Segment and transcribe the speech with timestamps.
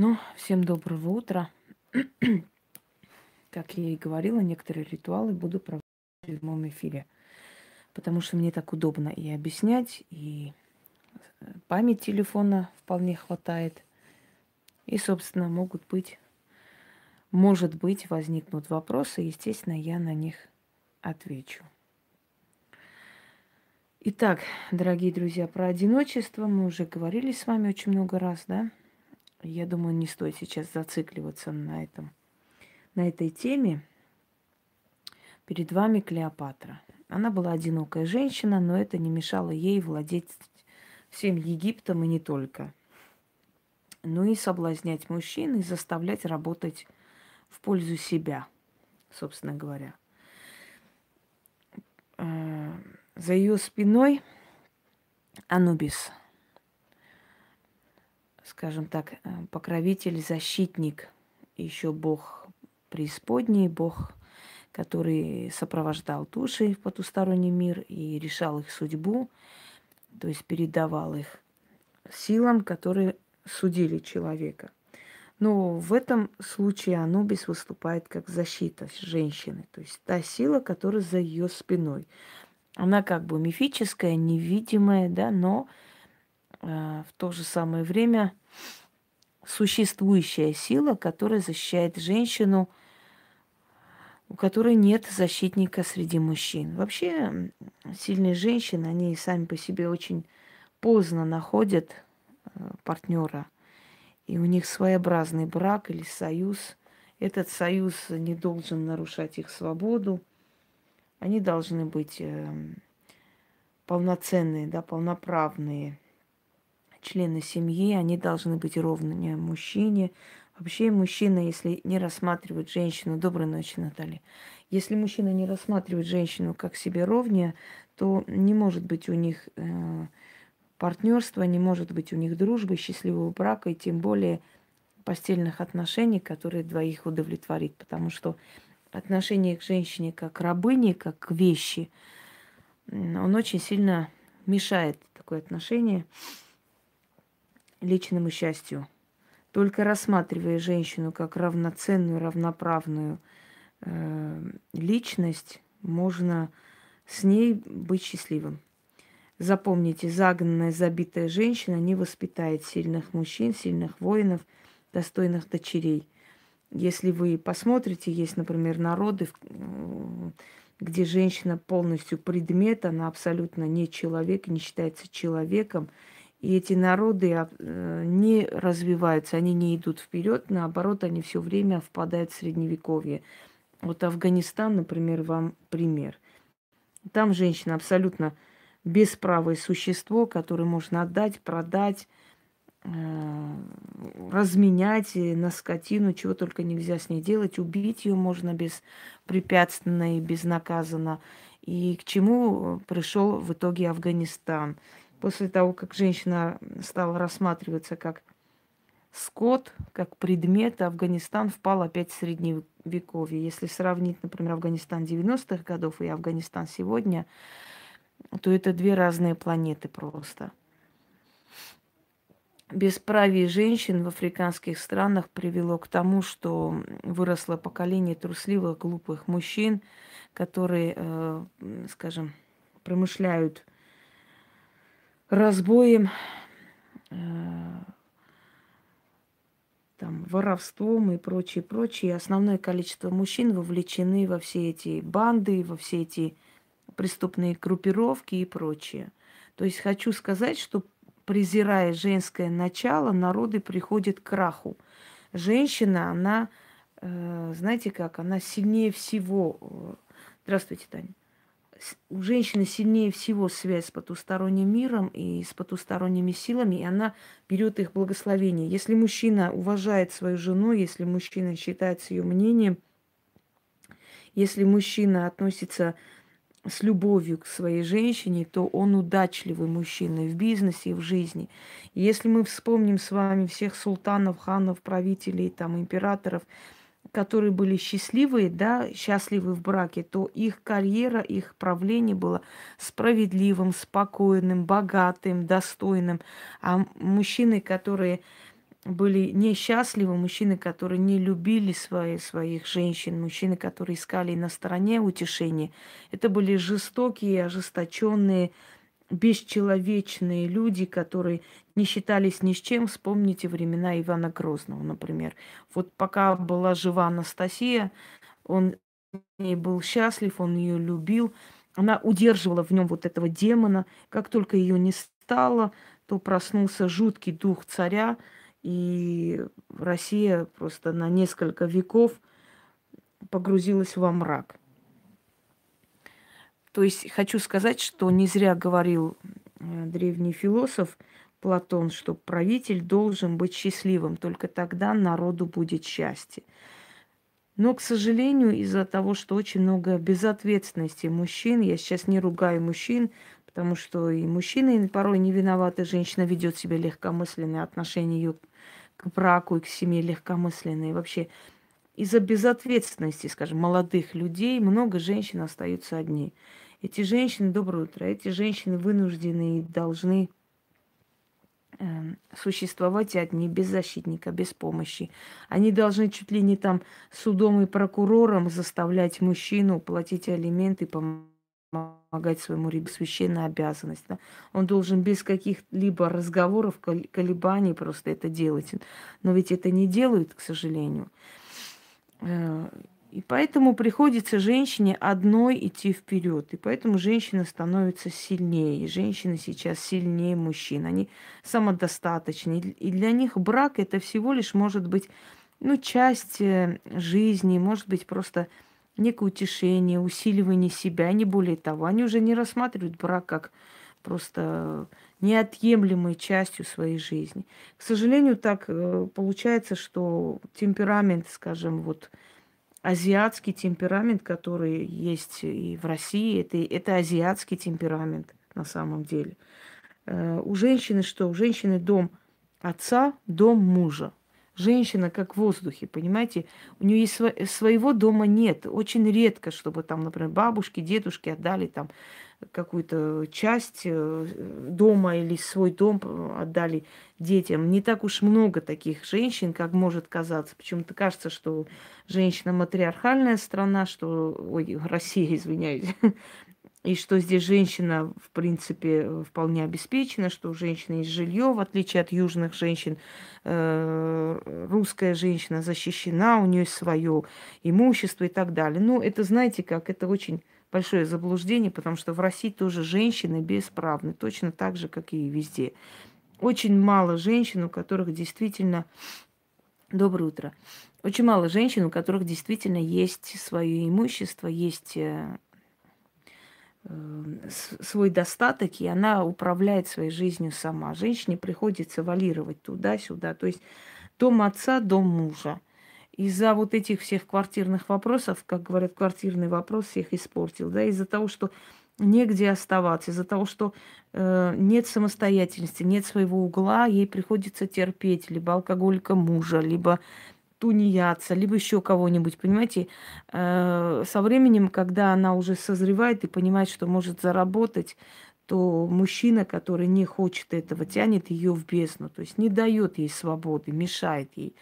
[0.00, 1.50] Ну, всем доброго утра.
[3.50, 7.04] Как я и говорила, некоторые ритуалы буду проводить в моем эфире.
[7.94, 10.52] Потому что мне так удобно и объяснять, и
[11.40, 13.82] э, память телефона вполне хватает.
[14.86, 16.20] И, собственно, могут быть,
[17.32, 20.36] может быть, возникнут вопросы, естественно, я на них
[21.00, 21.64] отвечу.
[24.02, 28.70] Итак, дорогие друзья, про одиночество мы уже говорили с вами очень много раз, да?
[29.42, 32.10] Я думаю, не стоит сейчас зацикливаться на этом,
[32.94, 33.86] на этой теме.
[35.46, 36.82] Перед вами Клеопатра.
[37.08, 40.28] Она была одинокая женщина, но это не мешало ей владеть
[41.08, 42.74] всем Египтом и не только.
[44.02, 46.86] Ну и соблазнять мужчин и заставлять работать
[47.48, 48.46] в пользу себя,
[49.10, 49.94] собственно говоря.
[52.18, 52.72] Э,
[53.14, 54.20] за ее спиной
[55.46, 56.10] Анубис–
[58.48, 59.16] скажем так, э,
[59.50, 61.08] покровитель, защитник,
[61.56, 62.46] еще Бог
[62.88, 64.12] преисподней, Бог,
[64.72, 69.28] который сопровождал души в потусторонний мир и решал их судьбу,
[70.20, 71.38] то есть передавал их
[72.10, 74.70] силам, которые судили человека.
[75.38, 81.18] Но в этом случае Анубис выступает как защита женщины, то есть та сила, которая за
[81.18, 82.08] ее спиной.
[82.74, 85.68] Она как бы мифическая, невидимая, да, но
[86.60, 86.66] э,
[87.08, 88.32] в то же самое время
[89.46, 92.68] существующая сила, которая защищает женщину,
[94.28, 96.76] у которой нет защитника среди мужчин.
[96.76, 97.50] Вообще
[97.98, 100.26] сильные женщины, они сами по себе очень
[100.80, 101.90] поздно находят
[102.44, 103.46] э, партнера.
[104.26, 106.76] И у них своеобразный брак или союз.
[107.18, 110.20] Этот союз не должен нарушать их свободу.
[111.20, 112.46] Они должны быть э,
[113.86, 115.98] полноценные, да, полноправные
[117.08, 120.10] члены семьи, они должны быть ровными мужчине.
[120.58, 124.20] Вообще мужчина, если не рассматривает женщину, доброй ночи, Наталья,
[124.70, 127.54] если мужчина не рассматривает женщину как себе ровнее,
[127.96, 130.06] то не может быть у них э,
[130.76, 134.40] партнерства, не может быть у них дружбы, счастливого брака и тем более
[135.04, 137.76] постельных отношений, которые двоих удовлетворит.
[137.76, 138.36] Потому что
[138.92, 141.90] отношение к женщине как к рабыне, как к вещи,
[142.90, 144.08] он очень сильно
[144.46, 146.04] мешает такое отношение
[147.80, 148.86] личному счастью.
[149.52, 153.18] Только рассматривая женщину как равноценную, равноправную
[153.80, 156.50] э, личность, можно
[157.06, 158.60] с ней быть счастливым.
[159.38, 164.44] Запомните, загнанная, забитая женщина не воспитает сильных мужчин, сильных воинов,
[164.92, 166.08] достойных дочерей.
[166.70, 169.28] Если вы посмотрите, есть, например, народы,
[170.80, 175.88] где женщина полностью предмет, она абсолютно не человек, не считается человеком,
[176.40, 181.80] и эти народы а, э, не развиваются, они не идут вперед, наоборот, они все время
[181.80, 183.22] впадают в средневековье.
[183.80, 186.18] Вот Афганистан, например, вам пример.
[187.12, 188.34] Там женщина абсолютно
[188.84, 192.06] бесправое существо, которое можно отдать, продать,
[192.84, 193.54] э,
[194.30, 197.58] разменять на скотину, чего только нельзя с ней делать.
[197.58, 201.20] Убить ее можно беспрепятственно и безнаказанно.
[201.62, 204.76] И к чему пришел в итоге Афганистан–
[205.20, 208.22] после того, как женщина стала рассматриваться как
[209.12, 213.42] скот, как предмет, Афганистан впал опять в средневековье.
[213.42, 217.26] Если сравнить, например, Афганистан 90-х годов и Афганистан сегодня,
[218.40, 220.52] то это две разные планеты просто.
[222.70, 229.80] Бесправие женщин в африканских странах привело к тому, что выросло поколение трусливых, глупых мужчин,
[230.34, 231.44] которые, э,
[231.88, 232.34] скажем,
[232.84, 233.64] промышляют
[235.28, 236.10] разбоем,
[237.10, 237.16] э,
[239.98, 242.16] там, воровством и прочее, прочее.
[242.16, 246.36] Основное количество мужчин вовлечены во все эти банды, во все эти
[246.96, 249.10] преступные группировки и прочее.
[249.56, 250.82] То есть хочу сказать, что
[251.24, 254.76] презирая женское начало, народы приходят к краху.
[255.32, 256.48] Женщина, она,
[257.02, 259.58] э, знаете как, она сильнее всего.
[259.60, 259.94] Э,
[260.44, 261.17] здравствуйте, Таня
[262.10, 267.14] у женщины сильнее всего связь с потусторонним миром и с потусторонними силами, и она
[267.48, 268.68] берет их благословение.
[268.68, 272.78] Если мужчина уважает свою жену, если мужчина считает ее мнением,
[274.34, 275.94] если мужчина относится
[276.66, 281.48] с любовью к своей женщине, то он удачливый мужчина и в бизнесе, и в жизни.
[281.94, 286.42] Если мы вспомним с вами всех султанов, ханов, правителей, там, императоров–
[287.12, 292.42] которые были счастливые, да, счастливы в браке, то их карьера, их правление было
[292.78, 296.20] справедливым, спокойным, богатым, достойным.
[296.60, 298.20] А мужчины, которые
[298.84, 305.70] были несчастливы, мужчины, которые не любили свои, своих женщин, мужчины, которые искали на стороне утешения.
[306.10, 308.52] Это были жестокие, ожесточенные,
[309.10, 311.42] бесчеловечные люди, которые
[311.78, 312.86] не считались ни с чем.
[312.86, 315.34] Вспомните времена Ивана Грозного, например.
[315.74, 317.90] Вот пока была жива Анастасия,
[318.44, 318.76] он
[319.38, 321.32] не был счастлив, он ее любил.
[321.76, 323.86] Она удерживала в нем вот этого демона.
[324.08, 325.72] Как только ее не стало,
[326.06, 328.16] то проснулся жуткий дух царя,
[328.62, 332.20] и Россия просто на несколько веков
[333.30, 334.56] погрузилась во мрак.
[336.72, 339.16] То есть хочу сказать, что не зря говорил
[339.60, 340.98] э, древний философ
[341.40, 346.42] Платон, что правитель должен быть счастливым, только тогда народу будет счастье.
[347.56, 353.10] Но, к сожалению, из-за того, что очень много безответственности мужчин, я сейчас не ругаю мужчин,
[353.46, 358.34] потому что и мужчины порой не виноваты, женщина ведет себя легкомысленно, отношения ее
[358.96, 360.94] к браку и к семье легкомысленные.
[360.94, 361.28] Вообще
[361.96, 366.32] из-за безответственности, скажем, молодых людей много женщин остаются одни.
[366.80, 370.30] Эти женщины, доброе утро, эти женщины вынуждены и должны
[372.36, 375.10] существовать одни, без защитника, без помощи.
[375.48, 382.68] Они должны чуть ли не там судом и прокурором заставлять мужчину платить алименты, помогать своему
[382.68, 384.04] ребенку, священная обязанность.
[384.08, 384.18] Да?
[384.52, 388.72] Он должен без каких-либо разговоров, колебаний просто это делать.
[389.22, 391.08] Но ведь это не делают, к сожалению.
[393.18, 396.54] И поэтому приходится женщине одной идти вперед.
[396.54, 398.86] И поэтому женщина становится сильнее.
[398.86, 400.86] Женщины сейчас сильнее мужчин.
[400.86, 401.08] Они
[401.42, 402.60] самодостаточны.
[402.60, 405.08] И для них брак это всего лишь может быть
[405.58, 408.46] ну, часть э, жизни, может быть просто
[408.96, 411.86] некое утешение, усиливание себя, не более того.
[411.86, 413.50] Они уже не рассматривают брак как
[414.04, 414.86] просто
[415.20, 417.44] неотъемлемой частью своей жизни.
[417.78, 422.12] К сожалению, так э, получается, что темперамент, скажем, вот
[422.82, 429.36] азиатский темперамент, который есть и в России, это, это азиатский темперамент на самом деле.
[430.06, 431.28] Э, у женщины что?
[431.28, 432.10] У женщины дом
[432.60, 434.12] отца, дом мужа.
[434.54, 436.46] Женщина как в воздухе, понимаете?
[436.80, 437.14] У нее есть
[437.50, 438.66] своего дома нет.
[438.66, 441.90] Очень редко, чтобы там, например, бабушки, дедушки отдали там
[442.52, 444.26] какую-то часть э,
[444.68, 446.00] дома или свой дом
[446.38, 446.84] отдали
[447.18, 447.70] детям.
[447.70, 450.54] Не так уж много таких женщин, как может казаться.
[450.56, 451.66] Почему-то кажется, что
[452.06, 454.36] женщина матриархальная страна, что...
[454.38, 455.94] Ой, Россия, извиняюсь.
[456.84, 462.00] И что здесь женщина, в принципе, вполне обеспечена, что у женщины есть жилье, в отличие
[462.00, 462.98] от южных женщин.
[463.42, 467.24] Э, русская женщина защищена, у нее свое
[467.64, 468.80] имущество и так далее.
[468.80, 474.12] Ну, это, знаете как, это очень большое заблуждение, потому что в России тоже женщины бесправны,
[474.12, 475.72] точно так же, как и везде.
[476.40, 478.84] Очень мало женщин, у которых действительно...
[479.90, 480.52] Доброе утро.
[481.02, 485.38] Очень мало женщин, у которых действительно есть свое имущество, есть э,
[486.84, 487.48] э,
[487.80, 490.92] свой достаток, и она управляет своей жизнью сама.
[490.92, 493.32] Женщине приходится валировать туда-сюда.
[493.32, 493.62] То есть
[494.18, 495.58] дом отца, дом мужа
[496.18, 501.28] из-за вот этих всех квартирных вопросов, как говорят, квартирный вопрос всех испортил, да, из-за того,
[501.28, 501.50] что
[501.98, 503.72] негде оставаться, из-за того, что
[504.12, 510.00] э, нет самостоятельности, нет своего угла, ей приходится терпеть либо алкоголика мужа, либо
[510.58, 512.88] тунеядца, либо еще кого-нибудь, понимаете,
[513.32, 517.96] э, со временем, когда она уже созревает и понимает, что может заработать,
[518.46, 523.08] то мужчина, который не хочет этого, тянет ее в бездну, то есть не дает ей
[523.08, 524.56] свободы, мешает ей.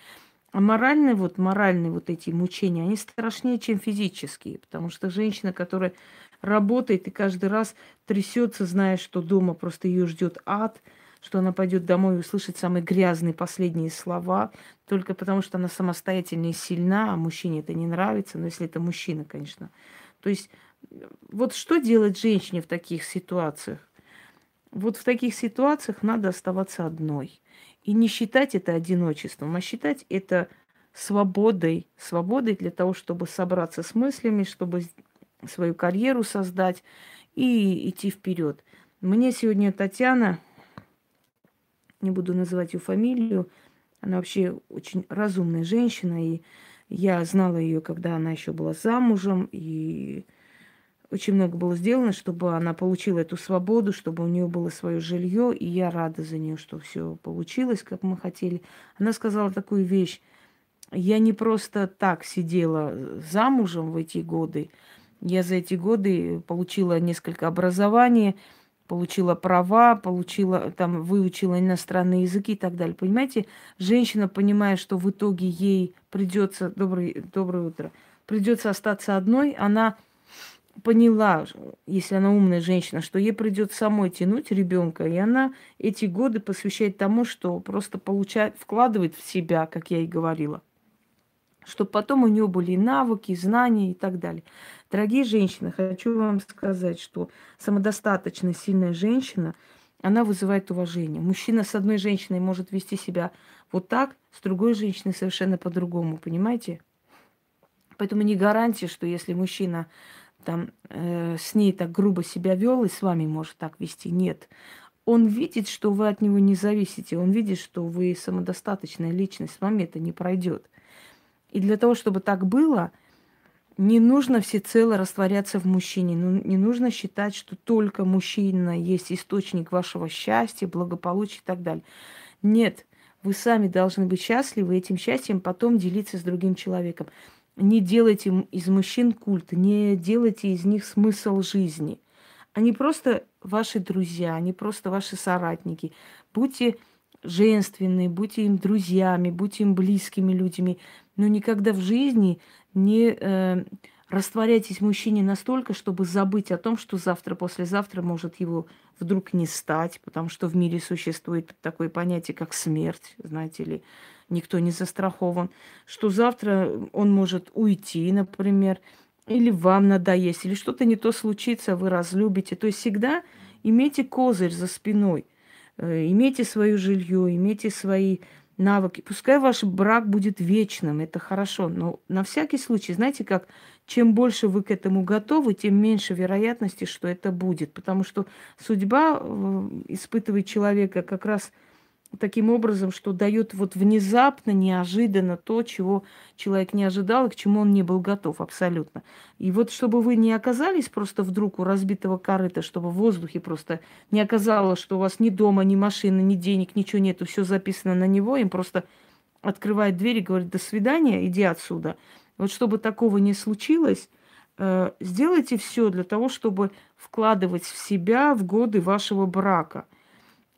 [0.56, 4.58] А моральные вот, моральные вот эти мучения, они страшнее, чем физические.
[4.58, 5.92] Потому что женщина, которая
[6.40, 7.74] работает и каждый раз
[8.06, 10.80] трясется, зная, что дома просто ее ждет ад,
[11.20, 14.50] что она пойдет домой и услышит самые грязные последние слова,
[14.88, 18.80] только потому что она самостоятельная и сильна, а мужчине это не нравится, но если это
[18.80, 19.68] мужчина, конечно.
[20.22, 20.48] То есть
[21.30, 23.80] вот что делать женщине в таких ситуациях?
[24.70, 27.42] Вот в таких ситуациях надо оставаться одной.
[27.86, 30.48] И не считать это одиночеством, а считать это
[30.92, 31.86] свободой.
[31.96, 34.82] Свободой для того, чтобы собраться с мыслями, чтобы
[35.48, 36.82] свою карьеру создать
[37.36, 38.64] и идти вперед.
[39.00, 40.40] Мне сегодня Татьяна,
[42.00, 43.48] не буду называть ее фамилию,
[44.00, 46.42] она вообще очень разумная женщина, и
[46.88, 50.24] я знала ее, когда она еще была замужем, и
[51.10, 55.54] очень много было сделано, чтобы она получила эту свободу, чтобы у нее было свое жилье,
[55.54, 58.62] и я рада за нее, что все получилось, как мы хотели.
[58.98, 60.20] Она сказала такую вещь.
[60.92, 62.94] Я не просто так сидела
[63.30, 64.70] замужем в эти годы.
[65.20, 68.36] Я за эти годы получила несколько образований,
[68.86, 72.94] получила права, получила, там, выучила иностранные языки и так далее.
[72.94, 73.46] Понимаете,
[73.78, 77.92] женщина, понимая, что в итоге ей придется, добрый, доброе утро,
[78.26, 79.96] придется остаться одной, она
[80.82, 81.46] поняла,
[81.86, 86.98] если она умная женщина, что ей придется самой тянуть ребенка, и она эти годы посвящает
[86.98, 90.62] тому, что просто получает, вкладывает в себя, как я и говорила,
[91.64, 94.44] чтобы потом у нее были навыки, знания и так далее.
[94.90, 99.54] Дорогие женщины, хочу вам сказать, что самодостаточная, сильная женщина,
[100.02, 101.20] она вызывает уважение.
[101.20, 103.32] Мужчина с одной женщиной может вести себя
[103.72, 106.80] вот так, с другой женщиной совершенно по-другому, понимаете?
[107.96, 109.86] Поэтому не гарантия, что если мужчина
[110.46, 114.48] там э, с ней так грубо себя вел и с вами может так вести, нет.
[115.04, 119.60] Он видит, что вы от него не зависите, он видит, что вы самодостаточная личность, с
[119.60, 120.70] вами это не пройдет.
[121.50, 122.92] И для того, чтобы так было,
[123.76, 126.16] не нужно всецело растворяться в мужчине.
[126.16, 131.84] Ну, не нужно считать, что только мужчина есть источник вашего счастья, благополучия и так далее.
[132.42, 132.86] Нет,
[133.22, 137.08] вы сами должны быть счастливы, этим счастьем потом делиться с другим человеком.
[137.56, 142.00] Не делайте из мужчин культ, не делайте из них смысл жизни.
[142.52, 145.92] Они просто ваши друзья, они просто ваши соратники.
[146.34, 146.76] Будьте
[147.22, 150.78] женственны, будьте им друзьями, будьте им близкими людьми,
[151.16, 152.40] но никогда в жизни
[152.74, 153.64] не э,
[154.08, 158.66] растворяйтесь мужчине настолько, чтобы забыть о том, что завтра, послезавтра может его
[159.00, 163.82] вдруг не стать, потому что в мире существует такое понятие, как смерть, знаете ли,
[164.28, 165.50] никто не застрахован,
[165.84, 168.80] что завтра он может уйти, например,
[169.26, 172.56] или вам надоесть, или что-то не то случится, вы разлюбите.
[172.56, 173.22] То есть всегда
[173.62, 175.26] имейте козырь за спиной,
[175.78, 178.18] э, имейте свое жилье, имейте свои
[178.56, 179.02] навыки.
[179.02, 183.48] Пускай ваш брак будет вечным, это хорошо, но на всякий случай, знаете как,
[183.86, 187.72] чем больше вы к этому готовы, тем меньше вероятности, что это будет.
[187.72, 188.26] Потому что
[188.58, 191.52] судьба э, испытывает человека как раз
[192.18, 196.04] таким образом, что дает вот внезапно, неожиданно то, чего
[196.36, 199.02] человек не ожидал и к чему он не был готов абсолютно.
[199.38, 203.80] И вот чтобы вы не оказались просто вдруг у разбитого корыта, чтобы в воздухе просто
[204.10, 207.94] не оказалось, что у вас ни дома, ни машины, ни денег, ничего нету, все записано
[207.94, 208.84] на него, им просто
[209.42, 211.96] открывает дверь и говорит, до свидания, иди отсюда.
[212.38, 214.08] Вот чтобы такого не случилось,
[214.58, 219.86] э, сделайте все для того, чтобы вкладывать в себя в годы вашего брака–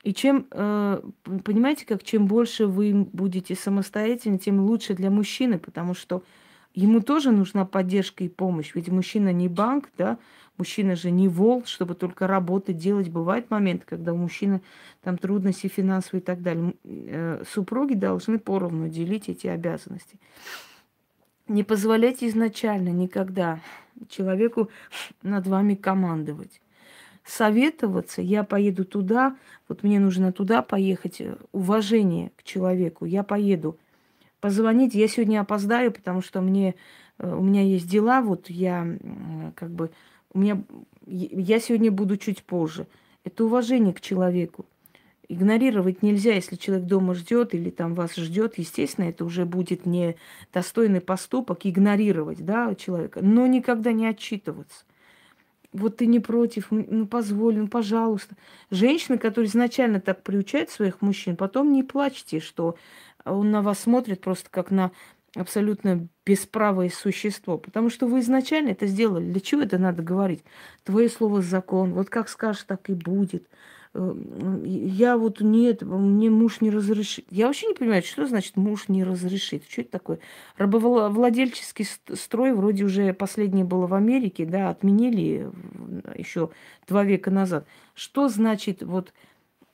[0.02, 1.02] и чем, э,
[1.44, 6.22] понимаете, как чем больше вы будете самостоятельны, тем лучше для мужчины, потому что
[6.72, 8.72] ему тоже нужна поддержка и помощь.
[8.74, 10.18] Ведь мужчина не банк, да,
[10.56, 13.08] мужчина же не вол, чтобы только работать, делать.
[13.08, 14.62] Бывает момент, когда у мужчины
[15.02, 16.74] там трудности финансовые и так далее.
[16.84, 20.18] Э, супруги должны поровну делить эти обязанности.
[21.48, 23.60] Не позволяйте изначально никогда
[24.08, 24.70] человеку
[25.22, 26.60] над вами командовать
[27.28, 29.36] советоваться, я поеду туда,
[29.68, 33.76] вот мне нужно туда поехать, э, уважение к человеку, я поеду.
[34.40, 36.74] Позвонить, я сегодня опоздаю, потому что мне,
[37.18, 38.86] э, у меня есть дела, вот я
[39.56, 39.90] как бы,
[40.32, 40.62] у меня,
[41.06, 42.86] я сегодня буду чуть позже.
[43.24, 44.64] Это уважение к человеку.
[45.28, 50.16] Игнорировать нельзя, если человек дома ждет или там вас ждет, естественно, это уже будет не
[50.54, 54.86] достойный поступок игнорировать да, человека, но никогда не отчитываться
[55.72, 58.36] вот ты не против, ну позволь, ну пожалуйста.
[58.70, 62.76] Женщины, которые изначально так приучают своих мужчин, потом не плачьте, что
[63.24, 64.92] он на вас смотрит просто как на
[65.34, 69.30] абсолютно бесправое существо, потому что вы изначально это сделали.
[69.30, 70.42] Для чего это надо говорить?
[70.84, 73.46] Твое слово закон, вот как скажешь, так и будет.
[73.94, 74.14] Э,
[74.64, 77.26] я вот нет, мне муж не разрешит.
[77.30, 79.64] Я вообще не понимаю, что значит муж не разрешит.
[79.68, 80.18] Что это такое?
[80.56, 85.50] Рабовладельческий строй вроде уже последнее было в Америке, да, отменили
[86.16, 86.50] еще
[86.86, 87.66] два века назад.
[87.94, 89.12] Что значит вот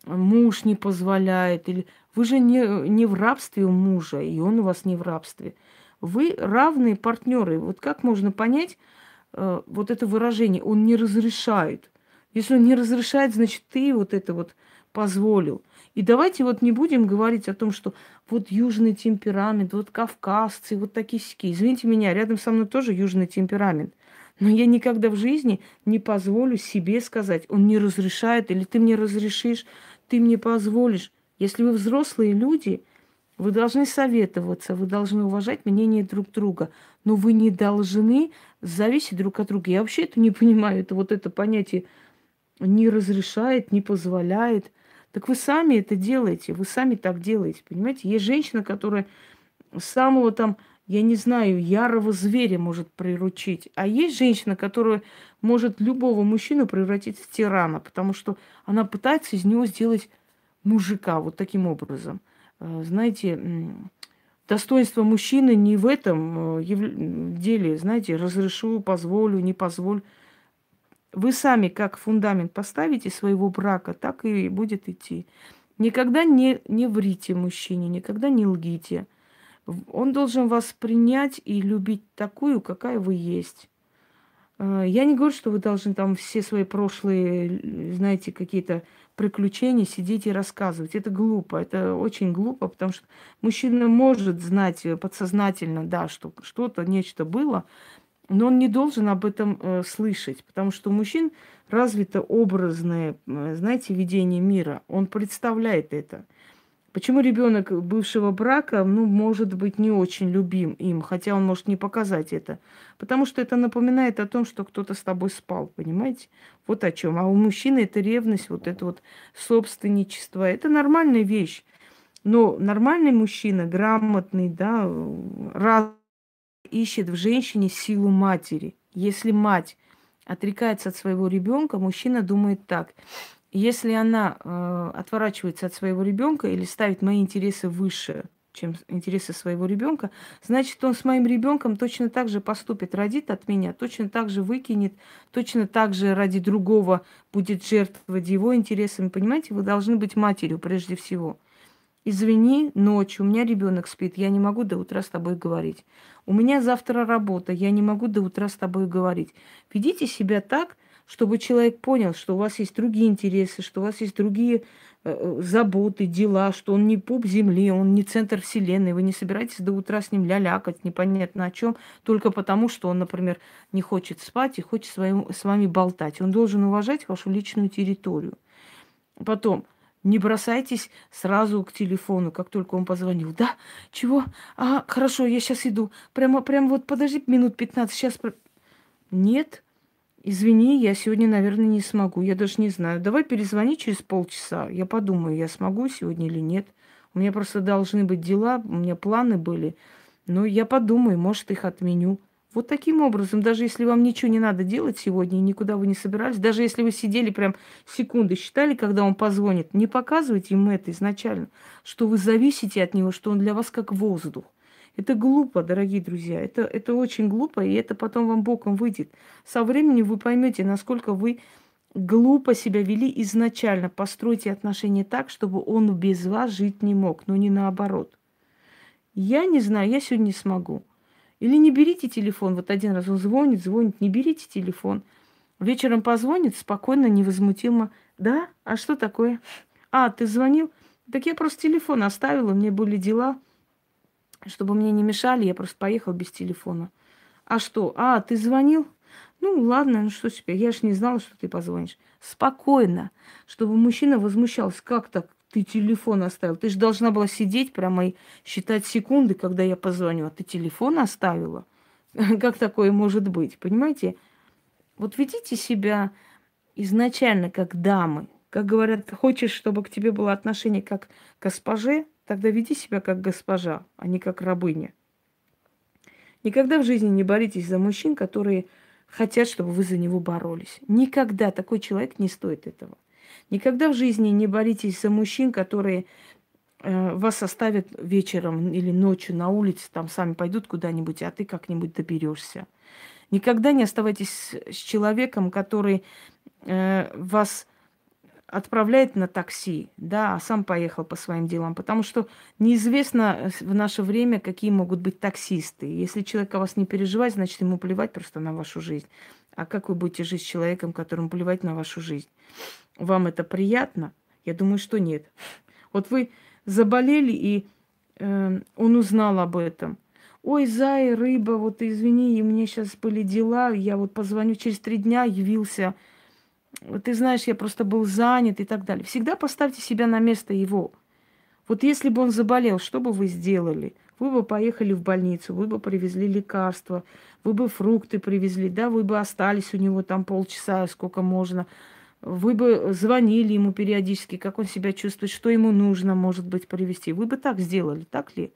[0.07, 1.69] муж не позволяет?
[1.69, 5.03] Или вы же не, не в рабстве у мужа, и он у вас не в
[5.03, 5.55] рабстве.
[6.01, 7.59] Вы равные партнеры.
[7.59, 8.79] Вот как можно понять
[9.33, 10.63] э, вот это выражение?
[10.63, 11.91] Он не разрешает.
[12.35, 14.55] Если он не разрешает, значит, ты вот это вот
[14.93, 15.63] позволил.
[15.95, 17.95] И давайте вот не будем говорить о том, что
[18.29, 21.53] вот южный темперамент, вот кавказцы, вот такие сики.
[21.53, 23.95] Извините меня, рядом со мной тоже южный темперамент.
[24.41, 28.97] Но я никогда в жизни не позволю себе сказать, он не разрешает, или ты мне
[28.97, 29.65] разрешишь,
[30.09, 31.13] ты мне позволишь.
[31.39, 32.83] Если вы взрослые люди,
[33.39, 36.71] вы должны советоваться, вы должны уважать мнение друг друга,
[37.05, 39.71] но вы не должны зависеть друг от друга.
[39.71, 41.85] Я вообще это не понимаю, это вот это понятие
[42.61, 44.71] не разрешает, не позволяет.
[45.13, 48.09] Так вы сами это делаете, вы сами так делаете, понимаете?
[48.09, 49.07] Есть женщина, которая
[49.77, 50.57] самого там
[50.87, 53.71] я не знаю, ярого зверя может приручить.
[53.75, 55.03] А есть женщина, которая
[55.41, 60.11] может любого мужчину превратить в тирана, потому что она пытается из него сделать
[60.63, 62.21] мужика вот таким образом.
[62.61, 63.41] Э, знаете,
[64.47, 70.03] достоинство мужчины не в этом э, деле, знаете, разрешу, позволю, не позволю.
[71.15, 75.27] Вы сами как фундамент поставите своего брака, так и будет идти.
[75.79, 79.07] Никогда не, не врите мужчине, никогда не лгите.
[79.93, 83.69] Он должен вас принять и любить такую, какая вы есть.
[84.59, 88.83] Э, я не говорю, что вы должны там все свои прошлые, знаете, какие-то
[89.17, 90.95] приключений сидеть и рассказывать.
[90.95, 93.07] Это глупо, это очень глупо, потому что
[93.41, 97.65] мужчина может знать подсознательно, да, что что-то, нечто было,
[98.29, 101.33] но он не должен об этом э, слышать, потому что у мужчин
[101.69, 104.83] развито образное, э, знаете, видение мира.
[104.89, 106.25] Он представляет это.
[106.93, 111.77] Почему ребенок бывшего брака, ну, может быть, не очень любим им, хотя он может не
[111.77, 112.61] показать это?
[112.99, 116.29] Потому что это напоминает о том, что кто-то с тобой спал, понимаете?
[116.69, 117.19] Вот о чем.
[117.19, 119.03] А у мужчины это ревность, вот это вот
[119.35, 120.49] собственничество.
[120.49, 121.65] Это нормальная вещь.
[122.23, 124.89] Но нормальный мужчина, грамотный, да,
[125.53, 125.91] раз
[126.83, 128.75] ищет в женщине силу матери.
[128.93, 129.77] Если мать
[130.25, 132.95] отрекается от своего ребенка, мужчина думает так.
[133.53, 139.67] Если она э, отворачивается от своего ребенка или ставит мои интересы выше, чем интересы своего
[139.67, 140.11] ребенка,
[140.43, 144.43] значит, он с моим ребенком точно так же поступит, родит от меня, точно так же
[144.43, 144.95] выкинет,
[145.31, 147.03] точно так же ради другого
[147.33, 149.09] будет жертвовать его интересами.
[149.09, 151.39] Понимаете, вы должны быть матерью прежде всего.
[152.07, 155.87] Извини, ночью у меня ребенок спит, я не могу до утра с тобой говорить.
[156.27, 159.35] У меня завтра работа, я не могу до утра с тобой говорить.
[159.73, 164.03] Ведите себя так, чтобы человек понял, что у вас есть другие интересы, что у вас
[164.03, 164.63] есть другие э,
[165.05, 169.61] э, заботы, дела, что он не пуп земли, он не центр вселенной, вы не собираетесь
[169.61, 173.39] до утра с ним лялякать, непонятно о чем, только потому, что он, например,
[173.73, 176.21] не хочет спать и хочет своим, с вами болтать.
[176.21, 178.35] Он должен уважать вашу личную территорию.
[179.25, 179.65] Потом,
[180.05, 183.33] не бросайтесь сразу к телефону, как только он позвонил.
[183.33, 183.57] Да,
[183.91, 184.25] чего?
[184.57, 185.91] А, хорошо, я сейчас иду.
[186.13, 188.19] Прямо, прямо вот подожди минут 15, сейчас...
[189.11, 189.63] Нет,
[190.27, 192.23] Извини, я сегодня, наверное, не смогу.
[192.23, 192.99] Я даже не знаю.
[192.99, 194.71] Давай перезвони через полчаса.
[194.71, 196.67] Я подумаю, я смогу сегодня или нет.
[197.13, 199.77] У меня просто должны быть дела, у меня планы были.
[200.27, 202.19] Но я подумаю, может, их отменю.
[202.55, 206.39] Вот таким образом, даже если вам ничего не надо делать сегодня, никуда вы не собирались,
[206.39, 211.49] даже если вы сидели прям секунды, считали, когда он позвонит, не показывайте ему это изначально,
[211.83, 214.45] что вы зависите от него, что он для вас как воздух.
[214.97, 216.41] Это глупо, дорогие друзья.
[216.41, 219.13] Это, это очень глупо, и это потом вам боком выйдет.
[219.45, 221.41] Со временем вы поймете, насколько вы
[221.95, 223.89] глупо себя вели изначально.
[223.89, 228.17] Постройте отношения так, чтобы он без вас жить не мог, но не наоборот.
[229.15, 230.85] Я не знаю, я сегодня не смогу.
[231.45, 232.55] Или не берите телефон.
[232.55, 235.03] Вот один раз он звонит, звонит, не берите телефон.
[235.61, 237.91] Вечером позвонит спокойно, невозмутимо.
[238.17, 238.49] Да?
[238.65, 239.43] А что такое?
[239.93, 240.71] А, ты звонил?
[241.13, 243.39] Так я просто телефон оставила, мне были дела
[244.47, 246.91] чтобы мне не мешали, я просто поехал без телефона.
[247.45, 247.93] А что?
[247.97, 248.87] А, ты звонил?
[249.41, 251.99] Ну, ладно, ну что себе, я же не знала, что ты позвонишь.
[252.21, 253.11] Спокойно,
[253.47, 254.83] чтобы мужчина возмущался.
[254.83, 256.57] Как так ты телефон оставил?
[256.57, 258.15] Ты же должна была сидеть прямо и
[258.45, 260.27] считать секунды, когда я позвоню.
[260.27, 261.65] А ты телефон оставила?
[262.41, 263.57] Как такое может быть?
[263.59, 264.17] Понимаете?
[264.97, 266.11] Вот ведите себя
[266.75, 268.27] изначально как дамы.
[268.51, 273.21] Как говорят, хочешь, чтобы к тебе было отношение как к госпоже, Тогда веди себя как
[273.21, 274.95] госпожа, а не как рабыня.
[276.43, 278.67] Никогда в жизни не боритесь за мужчин, которые
[279.07, 280.81] хотят, чтобы вы за него боролись.
[280.89, 282.97] Никогда такой человек не стоит этого.
[283.51, 286.07] Никогда в жизни не боритесь за мужчин, которые
[286.83, 291.95] э, вас оставят вечером или ночью на улице, там сами пойдут куда-нибудь, а ты как-нибудь
[291.95, 292.67] доберешься.
[293.31, 296.05] Никогда не оставайтесь с человеком, который
[296.63, 297.67] э, вас
[298.47, 304.03] отправляет на такси, да, а сам поехал по своим делам, потому что неизвестно в наше
[304.03, 305.87] время, какие могут быть таксисты.
[305.87, 309.07] Если человек о вас не переживает, значит, ему плевать просто на вашу жизнь.
[309.55, 312.29] А как вы будете жить с человеком, которому плевать на вашу жизнь?
[312.99, 314.13] Вам это приятно?
[314.45, 315.31] Я думаю, что нет.
[315.93, 316.31] Вот вы
[316.67, 317.67] заболели, и
[318.19, 319.97] э, он узнал об этом.
[320.43, 324.99] Ой, зай, рыба, вот извини, у меня сейчас были дела, я вот позвоню через три
[324.99, 325.95] дня, явился
[327.03, 329.05] ты знаешь, я просто был занят и так далее.
[329.05, 330.93] Всегда поставьте себя на место его.
[331.67, 333.95] Вот если бы он заболел, что бы вы сделали?
[334.19, 337.03] Вы бы поехали в больницу, вы бы привезли лекарства,
[337.43, 341.67] вы бы фрукты привезли, да, вы бы остались у него там полчаса, сколько можно.
[342.21, 347.13] Вы бы звонили ему периодически, как он себя чувствует, что ему нужно, может быть, привезти.
[347.13, 348.53] Вы бы так сделали, так ли?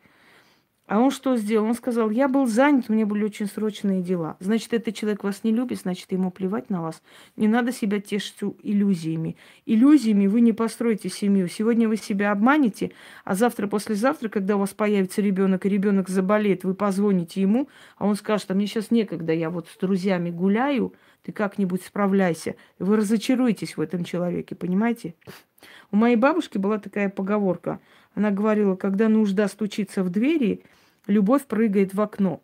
[0.88, 1.66] А он что сделал?
[1.66, 4.38] Он сказал, я был занят, у меня были очень срочные дела.
[4.40, 7.02] Значит, этот человек вас не любит, значит, ему плевать на вас.
[7.36, 9.36] Не надо себя тешить иллюзиями.
[9.66, 11.46] Иллюзиями вы не построите семью.
[11.48, 12.92] Сегодня вы себя обманете,
[13.24, 18.06] а завтра, послезавтра, когда у вас появится ребенок, и ребенок заболеет, вы позвоните ему, а
[18.06, 22.54] он скажет, а мне сейчас некогда, я вот с друзьями гуляю, ты как-нибудь справляйся.
[22.78, 25.14] Вы разочаруетесь в этом человеке, понимаете?
[25.90, 27.80] У моей бабушки была такая поговорка.
[28.14, 30.62] Она говорила, когда нужда стучится в двери,
[31.06, 32.40] любовь прыгает в окно.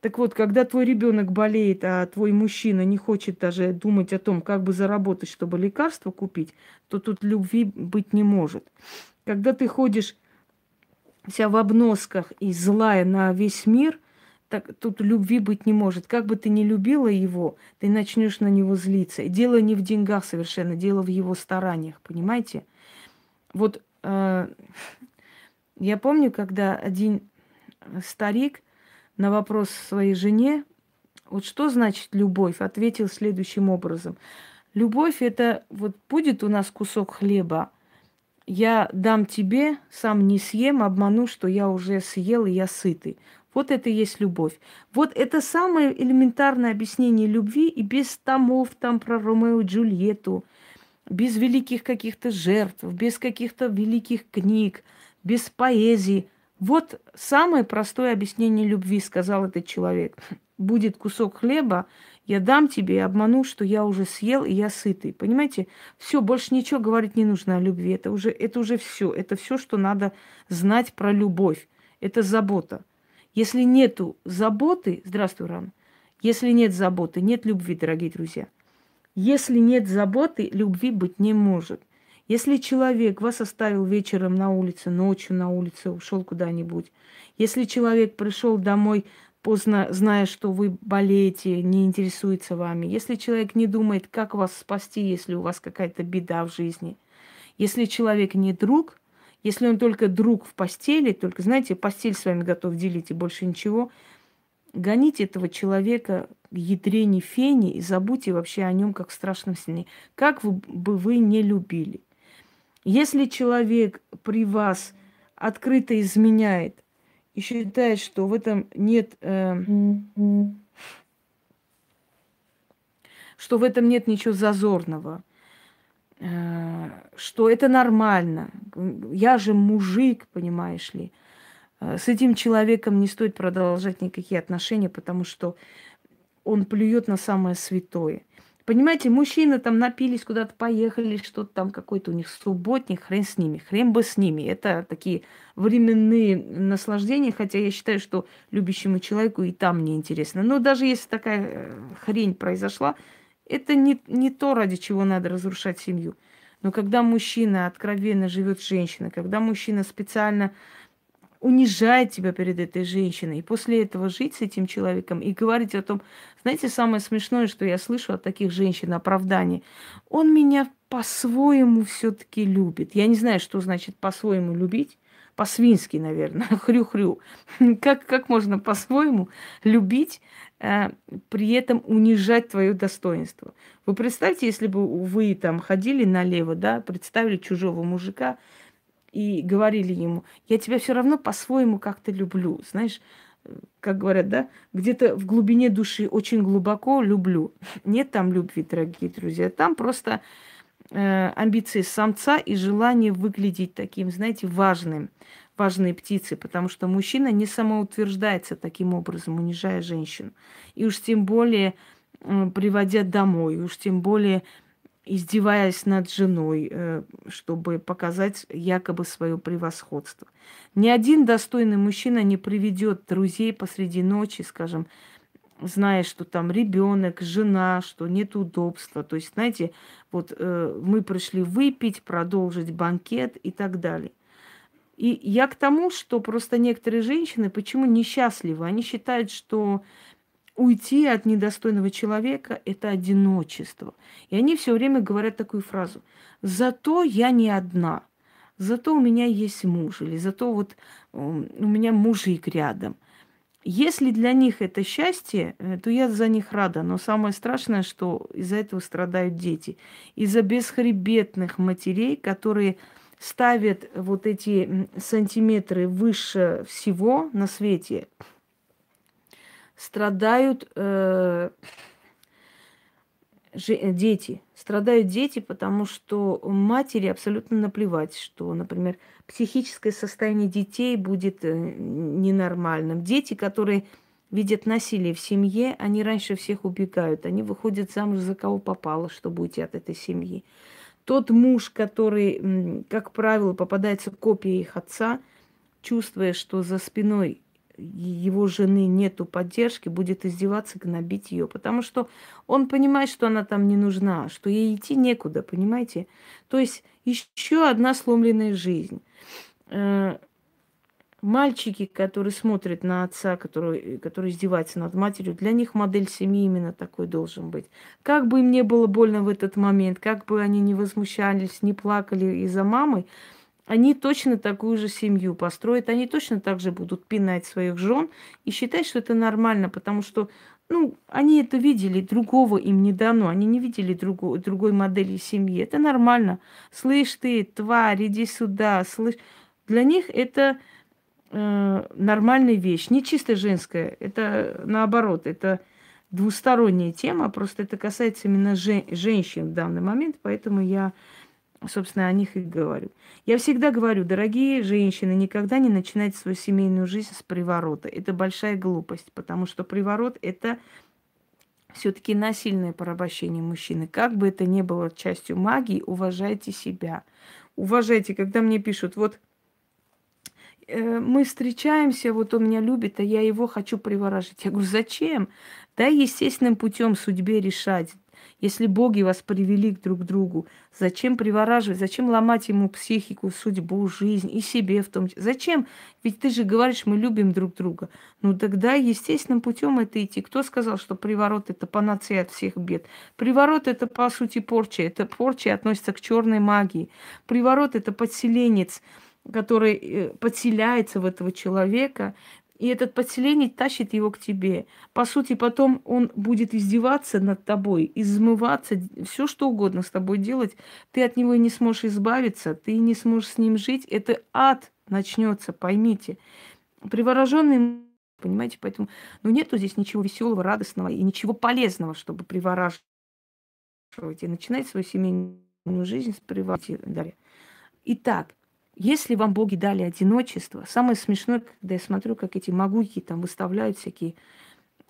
[0.00, 4.40] Так вот, когда твой ребенок болеет, а твой мужчина не хочет даже думать о том,
[4.40, 6.54] как бы заработать, чтобы лекарство купить,
[6.88, 8.66] то тут любви быть не может.
[9.24, 10.16] Когда ты ходишь
[11.28, 13.98] вся в обносках и злая на весь мир,
[14.48, 16.06] так тут любви быть не может.
[16.06, 19.28] Как бы ты ни любила его, ты начнешь на него злиться.
[19.28, 22.64] Дело не в деньгах совершенно, дело в его стараниях, понимаете?
[23.52, 27.28] Вот я помню, когда один
[28.04, 28.62] старик
[29.16, 30.64] на вопрос своей жене,
[31.26, 34.16] вот что значит любовь, ответил следующим образом.
[34.74, 37.70] Любовь это вот будет у нас кусок хлеба,
[38.46, 43.16] я дам тебе, сам не съем, обману, что я уже съел и я сытый.
[43.54, 44.58] Вот это и есть любовь.
[44.92, 50.44] Вот это самое элементарное объяснение любви и без томов там про Ромео и Джульетту,
[51.10, 54.82] без великих каких-то жертв, без каких-то великих книг,
[55.22, 56.28] без поэзии–
[56.60, 60.18] вот самое простое объяснение любви, сказал этот человек.
[60.58, 61.86] Будет кусок хлеба,
[62.26, 65.14] я дам тебе и обману, что я уже съел и я сытый.
[65.14, 65.68] Понимаете?
[65.96, 67.92] Все, больше ничего говорить не нужно о любви.
[67.92, 69.10] Это уже, это уже все.
[69.10, 70.12] Это все, что надо
[70.48, 71.66] знать про любовь.
[72.00, 72.84] Это забота.
[73.32, 75.72] Если нету заботы, здравствуй, Ран,
[76.20, 78.48] если нет заботы, нет любви, дорогие друзья.
[79.14, 81.82] Если нет заботы, любви быть не может.
[82.28, 86.92] Если человек вас оставил вечером на улице, ночью на улице, ушел куда-нибудь,
[87.36, 89.04] если человек пришел домой
[89.42, 95.00] поздно, зная, что вы болеете, не интересуется вами, если человек не думает, как вас спасти,
[95.00, 96.96] если у вас какая-то беда в жизни,
[97.58, 99.00] если человек не друг,
[99.42, 103.46] если он только друг в постели, только, знаете, постель с вами готов делить и больше
[103.46, 103.90] ничего,
[104.72, 109.86] гоните этого человека к ядрене фени и забудьте вообще о нем как в страшном сне.
[110.14, 112.00] Как бы вы не любили.
[112.84, 114.92] Если человек при вас
[115.36, 116.82] открыто изменяет
[117.34, 119.62] и считает, что в этом нет, э,
[123.36, 125.22] что в этом нет ничего зазорного,
[126.18, 128.50] э, что это нормально,
[129.12, 131.29] я же мужик, понимаешь ли, э,
[131.80, 135.56] с этим человеком не стоит продолжать никакие отношения, потому что
[136.44, 138.22] он плюет на самое святое.
[138.66, 143.58] Понимаете, мужчины там напились, куда-то поехали, что-то там какой-то у них субботник, хрен с ними,
[143.58, 144.42] хрен бы с ними.
[144.42, 145.22] Это такие
[145.56, 150.42] временные наслаждения, хотя я считаю, что любящему человеку и там неинтересно.
[150.42, 152.94] Но даже если такая э, хрень произошла,
[153.44, 156.14] это не, не то, ради чего надо разрушать семью.
[156.62, 160.52] Но когда мужчина откровенно живет с женщиной, когда мужчина специально
[161.40, 165.82] унижает тебя перед этой женщиной, и после этого жить с этим человеком и говорить о
[165.82, 166.02] том,
[166.42, 169.62] знаете, самое смешное, что я слышу от таких женщин, оправдание,
[170.08, 172.94] он меня по-своему все-таки любит.
[172.94, 174.98] Я не знаю, что значит по-своему любить,
[175.34, 177.20] по-свински, наверное, хрю-хрю.
[177.80, 179.30] Как, как можно по-своему
[179.64, 180.20] любить,
[180.58, 180.90] э,
[181.30, 183.54] при этом унижать твое достоинство?
[183.86, 188.36] Вы представьте, если бы вы там ходили налево, да, представили чужого мужика,
[189.12, 193.00] и говорили ему, я тебя все равно по-своему как-то люблю, знаешь,
[193.80, 197.52] как говорят, да, где-то в глубине души очень глубоко люблю.
[197.84, 200.20] Нет там любви, дорогие друзья, там просто
[200.90, 205.10] э, амбиции самца и желание выглядеть таким, знаете, важным,
[205.56, 210.32] важной птицей, потому что мужчина не самоутверждается таким образом, унижая женщину.
[210.74, 211.74] И уж тем более
[212.20, 214.42] э, приводя домой, уж тем более
[215.04, 220.28] издеваясь над женой, э, чтобы показать якобы свое превосходство.
[220.74, 224.86] Ни один достойный мужчина не приведет друзей посреди ночи, скажем,
[225.60, 229.02] зная, что там ребенок, жена, что нет удобства.
[229.02, 229.72] То есть, знаете,
[230.12, 234.12] вот э, мы пришли выпить, продолжить банкет и так далее.
[234.96, 238.66] И я к тому, что просто некоторые женщины почему несчастливы?
[238.66, 239.82] Они считают, что
[240.56, 243.94] уйти от недостойного человека– это одиночество.
[244.28, 246.02] И они все время говорят такую фразу.
[246.42, 248.02] Зато я не одна.
[248.58, 250.02] Зато у меня есть муж.
[250.02, 250.76] Или зато вот
[251.12, 252.96] у меня мужик рядом.
[253.62, 256.82] Если для них это счастье, э, то я за них рада.
[256.82, 259.76] Но самое страшное, что из-за этого страдают дети.
[260.16, 262.78] Из-за бесхребетных матерей, которые
[263.18, 268.08] ставят вот эти сантиметры выше всего на свете,
[269.80, 271.50] страдают э,
[273.54, 274.42] дети.
[274.54, 283.02] Страдают дети, потому что матери абсолютно наплевать, что, например, психическое состояние детей будет э, ненормальным.
[283.02, 283.84] Дети, которые
[284.30, 287.24] видят насилие в семье, они раньше всех убегают.
[287.24, 290.44] Они выходят замуж за кого попало, чтобы уйти от этой семьи.
[291.06, 295.20] Тот муж, который, как правило, попадается копия их отца,
[295.80, 297.40] чувствуя, что за спиной
[297.80, 302.08] его жены нету поддержки, будет издеваться, гнобить ее, потому что
[302.46, 306.06] он понимает, что она там не нужна, что ей идти некуда, понимаете?
[306.48, 309.02] То есть еще одна сломленная жизнь.
[309.68, 310.18] Э,
[311.22, 316.72] мальчики, которые смотрят на отца, который, который издевается над матерью, для них модель семьи именно
[316.72, 317.66] такой должен быть.
[318.02, 321.72] Как бы им не было больно в этот момент, как бы они не возмущались, не
[321.72, 323.06] плакали из-за мамы,
[323.66, 328.10] они точно такую же семью построят, они точно так же будут пинать своих жен
[328.44, 330.28] и считать, что это нормально, потому что,
[330.68, 335.62] ну, они это видели, другого им не дано, они не видели другого, другой модели семьи.
[335.62, 336.40] Это нормально.
[336.72, 339.16] Слышь ты, тварь, иди сюда, слышь.
[339.68, 340.58] Для них это
[341.30, 345.60] э, нормальная вещь, не чисто женская, это наоборот, это
[346.10, 350.92] двусторонняя тема, просто это касается именно жен, женщин в данный момент, поэтому я
[351.68, 352.90] собственно, о них и говорю.
[353.26, 357.88] Я всегда говорю, дорогие женщины, никогда не начинайте свою семейную жизнь с приворота.
[357.88, 360.58] Это большая глупость, потому что приворот– это
[361.74, 363.86] все-таки насильное порабощение мужчины.
[363.86, 367.04] Как бы это ни было частью магии, уважайте себя.
[367.56, 369.20] Уважайте, когда мне пишут, вот
[370.66, 374.44] э, мы встречаемся, вот он меня любит, а я его хочу приворожить.
[374.44, 375.28] Я говорю, зачем?
[375.76, 377.90] Да, естественным путем судьбе решать.
[378.40, 380.46] Если боги вас привели друг к другу,
[380.78, 385.22] зачем привораживать, зачем ломать ему психику, судьбу, жизнь и себе в том числе?
[385.22, 385.66] Зачем?
[386.02, 387.90] Ведь ты же говоришь, мы любим друг друга.
[388.22, 390.22] Ну тогда естественным путем это идти.
[390.22, 392.86] Кто сказал, что приворот это панацея от всех бед?
[393.16, 394.82] Приворот это по сути порча.
[394.82, 396.88] Это порча относится к черной магии.
[397.26, 398.80] Приворот это подселенец
[399.30, 402.14] который э, подселяется в этого человека,
[402.60, 404.66] и этот подселение тащит его к тебе.
[404.92, 410.58] По сути, потом он будет издеваться над тобой, измываться, все что угодно с тобой делать.
[410.92, 413.86] Ты от него не сможешь избавиться, ты не сможешь с ним жить.
[413.86, 416.18] Это ад начнется, поймите.
[416.82, 417.80] Привороженный,
[418.20, 418.88] понимаете, поэтому,
[419.22, 422.82] ну нету здесь ничего веселого, радостного и ничего полезного, чтобы привораживать
[424.20, 427.14] и начинать свою семейную жизнь с приворожения.
[427.86, 428.34] Итак,
[428.76, 433.78] если вам боги дали одиночество, самое смешное, когда я смотрю, как эти могуйки там выставляют
[433.78, 434.14] всякие,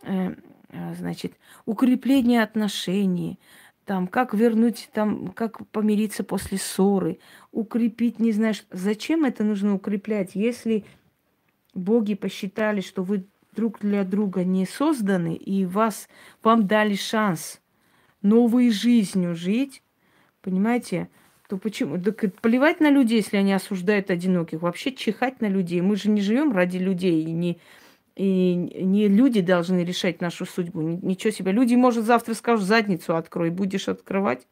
[0.03, 0.35] э,
[0.69, 1.35] э, значит,
[1.67, 3.39] укрепление отношений,
[3.85, 7.19] там, как вернуть, там, как помириться после ссоры,
[7.51, 10.85] укрепить, не знаешь, зачем это нужно укреплять, если
[11.75, 16.09] боги посчитали, что вы друг для друга не созданы, и вас,
[16.43, 17.61] вам дали шанс
[18.23, 19.83] новой жизнью жить,
[20.41, 21.09] понимаете,
[21.51, 22.01] то почему?
[22.01, 24.63] Так плевать на людей, если они осуждают одиноких.
[24.63, 25.81] Вообще чихать на людей.
[25.81, 27.25] Мы же не живем ради людей.
[27.25, 27.59] И не,
[28.15, 30.81] и не люди должны решать нашу судьбу.
[30.81, 31.51] Ничего себе.
[31.51, 34.47] Люди, может, завтра скажут, задницу открой, будешь открывать.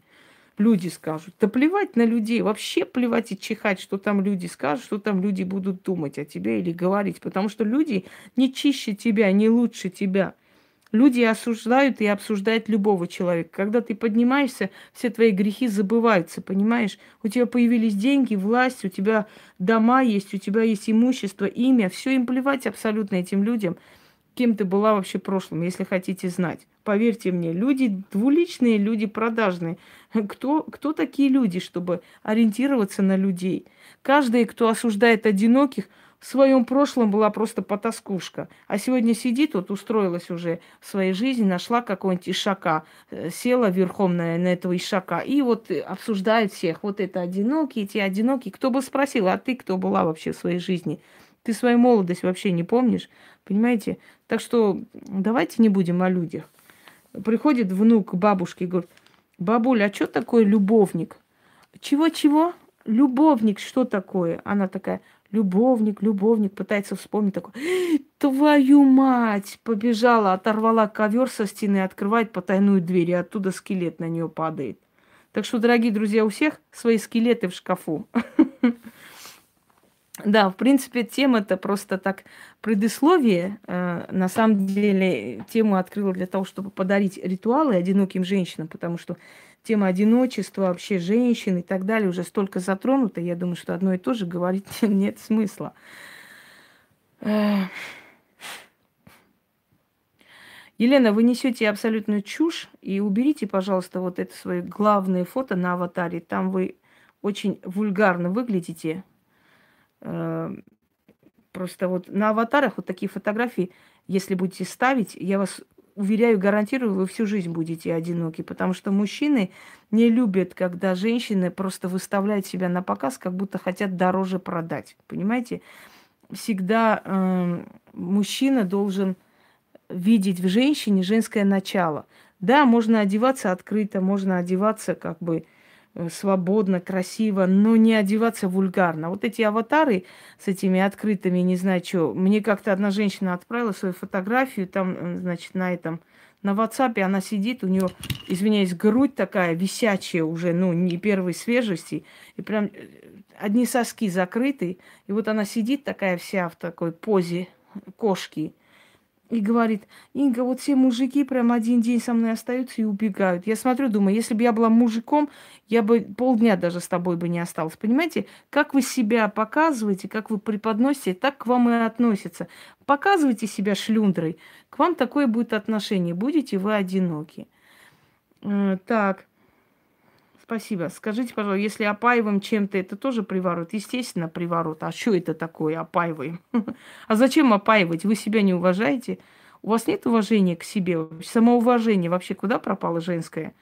[0.58, 1.36] Люди скажут.
[1.38, 2.42] Да плевать на людей.
[2.42, 6.58] Вообще плевать и чихать, что там люди скажут, что там люди будут думать о тебе
[6.58, 7.20] или говорить.
[7.20, 10.34] Потому что люди не чище тебя, не лучше тебя.
[10.90, 13.50] Люди осуждают и обсуждают любого человека.
[13.52, 16.98] Когда ты поднимаешься, все твои грехи забываются, понимаешь?
[17.22, 19.26] У тебя появились деньги, власть, у тебя
[19.58, 21.90] дома есть, у тебя есть имущество, имя.
[21.90, 23.76] Все им плевать абсолютно этим людям,
[24.34, 26.66] кем ты была вообще в прошлом, если хотите знать.
[26.84, 29.76] Поверьте мне, люди двуличные, люди продажные.
[30.26, 33.66] Кто, кто такие люди, чтобы ориентироваться на людей?
[34.00, 38.48] Каждый, кто осуждает одиноких, в своем прошлом была просто потаскушка.
[38.66, 44.16] А сегодня сидит, вот устроилась уже в своей жизни, нашла какого-нибудь ишака, э, села верхом
[44.16, 46.82] на, на этого ишака и вот обсуждает всех.
[46.82, 48.52] Вот это одинокие, те одинокие.
[48.52, 51.00] Кто бы спросил, а ты кто была вообще в своей жизни?
[51.44, 53.08] Ты свою молодость вообще не помнишь?
[53.44, 53.98] Понимаете?
[54.26, 56.50] Так что давайте не будем о людях.
[57.24, 58.90] Приходит внук к бабушке и говорит,
[59.38, 61.16] бабуля, а что такое любовник?
[61.80, 62.54] Чего-чего?
[62.84, 64.40] Любовник, что такое?
[64.44, 67.52] Она такая, Любовник, любовник, пытается вспомнить такой,
[68.16, 74.28] твою мать, побежала, оторвала ковер со стены, открывает потайную дверь, и оттуда скелет на нее
[74.28, 74.78] падает.
[75.32, 78.08] Так что, дорогие друзья, у всех свои скелеты в шкафу.
[80.24, 82.24] Да, в принципе, тема-то просто так
[82.60, 83.58] предисловие.
[83.68, 89.16] Э, на самом деле, тему открыла для того, чтобы подарить ритуалы одиноким женщинам, потому что
[89.62, 93.98] тема одиночества, вообще женщин и так далее уже столько затронута, я думаю, что одно и
[93.98, 95.74] то же говорить нет смысла.
[100.78, 106.20] Елена, вы несете абсолютную чушь и уберите, пожалуйста, вот это свое главное фото на аватаре.
[106.20, 106.76] Там вы
[107.20, 109.02] очень вульгарно выглядите.
[110.00, 110.54] Э,
[111.50, 113.72] просто вот на аватарах вот такие фотографии,
[114.06, 115.60] если будете ставить, я вас
[115.98, 119.50] уверяю, гарантирую, вы всю жизнь будете одиноки, потому что мужчины
[119.90, 124.96] не любят, когда женщины просто выставляют себя на показ, как будто хотят дороже продать.
[125.08, 125.60] Понимаете?
[126.30, 129.16] Всегда э, мужчина должен
[129.88, 132.06] видеть в женщине женское начало.
[132.38, 135.46] Да, можно одеваться открыто, можно одеваться как бы
[136.10, 139.10] свободно, красиво, но не одеваться вульгарно.
[139.10, 140.04] Вот эти аватары
[140.38, 142.14] с этими открытыми, не знаю что.
[142.14, 146.00] Мне как-то одна женщина отправила свою фотографию, там, э, значит, на этом,
[146.42, 147.88] на WhatsApp она сидит, у нее,
[148.28, 152.04] извиняюсь, грудь такая висячая уже, ну, не первой свежести,
[152.36, 152.70] и прям э,
[153.38, 157.48] одни соски закрыты, и вот она сидит такая вся в такой позе
[157.96, 158.54] кошки–
[159.30, 163.46] и говорит, Инга, вот все мужики прям один день со мной остаются и убегают.
[163.46, 165.28] Я смотрю, думаю, если бы я была мужиком,
[165.68, 167.76] я бы полдня даже с тобой бы не осталась.
[167.76, 172.48] Понимаете, как вы себя показываете, как вы преподносите, так к вам и относятся.
[172.86, 174.38] Показывайте себя шлюндрой,
[174.70, 176.14] к вам такое будет отношение.
[176.14, 177.48] Будете вы одиноки.
[178.42, 179.26] Э, так.
[180.48, 180.88] Спасибо.
[180.88, 183.74] Скажите, пожалуйста, если опаиваем чем-то, это тоже приворот?
[183.74, 184.82] Естественно, приворот.
[184.82, 186.40] А что это такое, опаиваем?
[187.06, 188.06] А зачем опаивать?
[188.06, 189.18] Вы себя не уважаете?
[189.60, 191.06] У вас нет уважения к себе?
[191.22, 193.52] Самоуважение вообще куда пропало женское?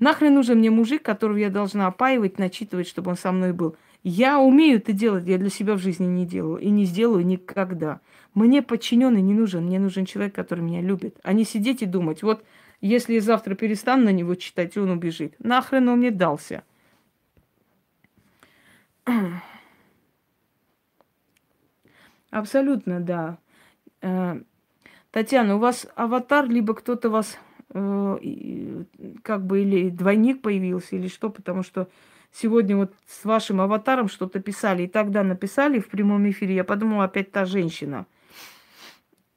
[0.00, 3.76] Нахрен нужен мне мужик, которого я должна опаивать, начитывать, чтобы он со мной был?
[4.02, 8.00] Я умею это делать, я для себя в жизни не делаю и не сделаю никогда.
[8.34, 12.24] Мне подчиненный не нужен, мне нужен человек, который меня любит, а не сидеть и думать,
[12.24, 12.42] вот
[12.86, 15.34] если я завтра перестану на него читать, он убежит.
[15.38, 16.64] Нахрен он мне дался?
[22.30, 23.38] Абсолютно, да.
[24.02, 24.38] Э,
[25.10, 27.38] Татьяна, у вас аватар, либо кто-то вас
[27.70, 28.84] э,
[29.22, 31.88] как бы или двойник появился, или что, потому что
[32.32, 37.04] сегодня вот с вашим аватаром что-то писали, и тогда написали в прямом эфире, я подумала,
[37.04, 38.06] опять та женщина.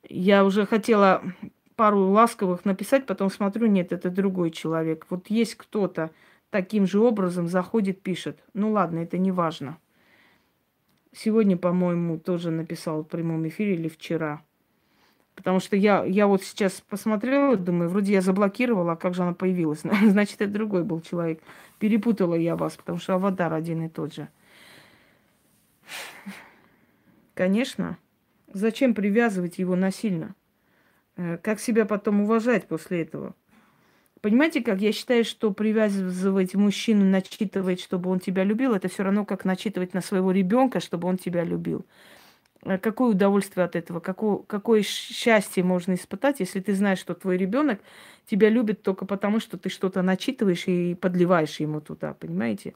[0.09, 1.23] Я уже хотела
[1.77, 5.05] пару ласковых написать, потом смотрю, нет, это другой человек.
[5.09, 6.11] Вот есть кто-то
[6.49, 8.43] таким же образом заходит, пишет.
[8.53, 9.77] Ну ладно, это не важно.
[11.13, 14.41] Сегодня, по-моему, тоже написал в прямом эфире или вчера.
[15.35, 19.33] Потому что я, я вот сейчас посмотрела, думаю, вроде я заблокировала, а как же она
[19.33, 19.81] появилась?
[20.03, 21.41] Значит, это другой был человек.
[21.77, 24.29] Перепутала я вас, потому что аватар один и тот же.
[27.35, 27.99] Конечно.
[28.51, 30.33] Зачем привязывать его насильно?
[31.17, 33.35] Э, как себя потом уважать после этого?
[34.21, 39.25] Понимаете, как я считаю, что привязывать мужчину, начитывать, чтобы он тебя любил, это все равно
[39.25, 41.85] как начитывать на своего ребенка, чтобы он тебя любил.
[42.63, 43.99] Э, какое удовольствие от этого?
[43.99, 47.79] Какое, какое счастье можно испытать, если ты знаешь, что твой ребенок
[48.27, 52.75] тебя любит только потому, что ты что-то начитываешь и подливаешь ему туда, понимаете?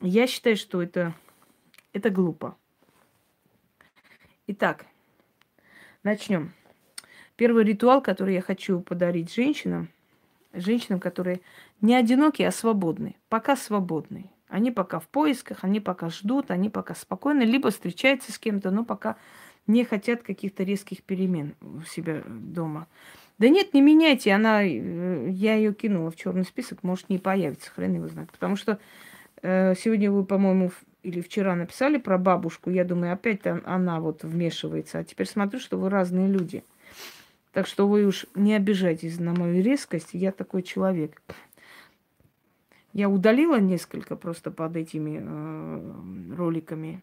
[0.00, 1.14] Я считаю, что это,
[1.92, 2.56] это глупо.
[4.46, 4.86] Итак,
[6.02, 6.52] начнем.
[7.40, 9.88] Первый ритуал, который я хочу подарить женщинам,
[10.52, 11.40] женщинам, которые
[11.80, 14.26] не одинокие, а свободные, пока свободные.
[14.50, 18.84] Они пока в поисках, они пока ждут, они пока спокойны, либо встречаются с кем-то, но
[18.84, 19.16] пока
[19.66, 22.86] не хотят каких-то резких перемен у себя дома.
[23.38, 27.70] Да нет, не меняйте, она, э, я ее кинула в черный список, может не появится,
[27.70, 28.30] хрен его знает.
[28.32, 28.78] Потому что
[29.40, 30.72] э, сегодня вы, по-моему,
[31.02, 34.98] или вчера написали про бабушку, я думаю, опять она вот вмешивается.
[34.98, 36.64] А теперь смотрю, что вы разные люди.
[37.52, 41.20] Так что вы уж не обижайтесь на мою резкость, я такой человек.
[42.92, 47.02] Я удалила несколько просто под этими э, роликами.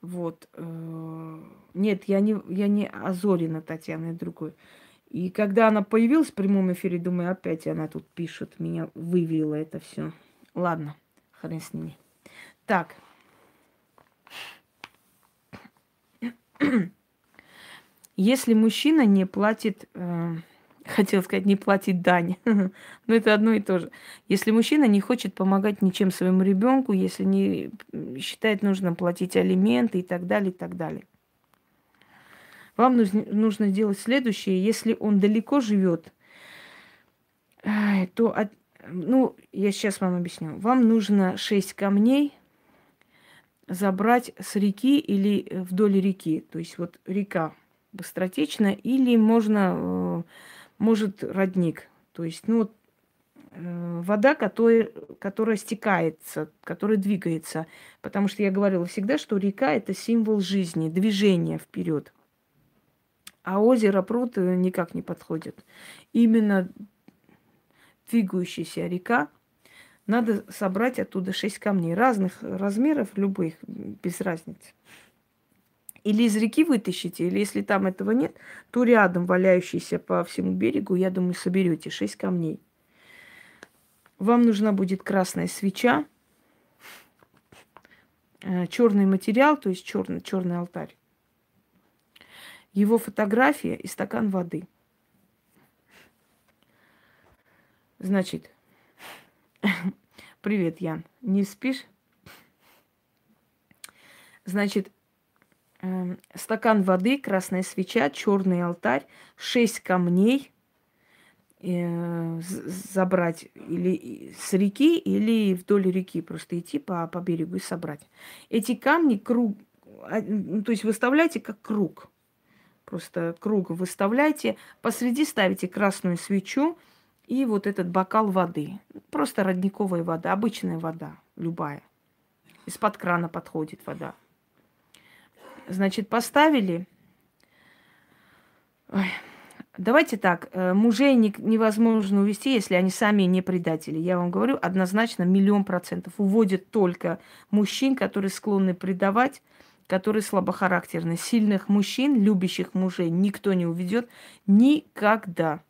[0.00, 0.48] Вот.
[0.54, 1.42] Э,
[1.74, 4.54] нет, я не, я не Азорина Татьяна, я другой.
[5.10, 9.78] И когда она появилась в прямом эфире, думаю, опять она тут пишет, меня вывела это
[9.78, 10.12] все.
[10.54, 10.96] Ладно,
[11.32, 11.96] хрен с ними.
[12.66, 12.96] Так.
[18.16, 20.36] Если мужчина не платит, э,
[20.84, 23.90] хотел сказать, не платит дань, но это одно и то же.
[24.28, 27.70] Если мужчина не хочет помогать ничем своему ребенку, если не
[28.18, 31.04] считает нужно платить алименты и так далее, и так далее.
[32.76, 34.62] Вам нужно, нужно делать следующее.
[34.62, 36.12] Если он далеко живет,
[37.62, 38.52] то, от,
[38.88, 40.58] ну, я сейчас вам объясню.
[40.58, 42.32] Вам нужно шесть камней
[43.68, 46.40] забрать с реки или вдоль реки.
[46.50, 47.54] То есть вот река
[47.92, 50.22] быстротечно, или можно, э,
[50.78, 51.88] может родник.
[52.12, 52.70] То есть, ну,
[53.50, 57.66] э, вода, которая, которая стекается, которая двигается.
[58.00, 62.12] Потому что я говорила всегда, что река это символ жизни, движения вперед.
[63.42, 65.64] А озеро, пруд э, никак не подходит.
[66.12, 66.70] Именно
[68.10, 69.28] двигающаяся река,
[70.06, 74.72] надо собрать оттуда шесть камней разных размеров, любых, без разницы.
[76.04, 78.36] Или из реки вытащите, или если там этого нет,
[78.70, 82.60] то рядом валяющийся по всему берегу, я думаю, соберете шесть камней.
[84.18, 86.04] Вам нужна будет красная свеча,
[88.40, 90.96] э, черный материал, то есть черный, черный алтарь,
[92.72, 94.66] его фотография и стакан воды.
[98.00, 98.50] Значит,
[100.40, 101.04] привет, Ян.
[101.20, 101.84] Не спишь?
[104.44, 104.90] Значит,
[106.34, 109.06] стакан воды, красная свеча, черный алтарь,
[109.36, 110.52] шесть камней
[111.60, 118.08] э, забрать или с реки, или вдоль реки просто идти по, по берегу и собрать.
[118.48, 119.58] Эти камни круг,
[120.02, 122.08] а, то есть выставляйте как круг.
[122.84, 126.76] Просто круг выставляйте, посреди ставите красную свечу,
[127.26, 128.78] и вот этот бокал воды.
[129.10, 131.82] Просто родниковая вода, обычная вода, любая.
[132.66, 134.14] Из-под крана подходит вода.
[135.72, 136.86] Значит, поставили.
[138.90, 139.06] Ой.
[139.78, 143.98] Давайте так, э, мужей невозможно увести, если они сами не предатели.
[143.98, 147.18] Я вам говорю, однозначно миллион процентов уводят только
[147.50, 149.40] мужчин, которые склонны предавать,
[149.86, 151.16] которые слабохарактерны.
[151.16, 154.10] Сильных мужчин, любящих мужей никто не уведет
[154.46, 155.60] никогда.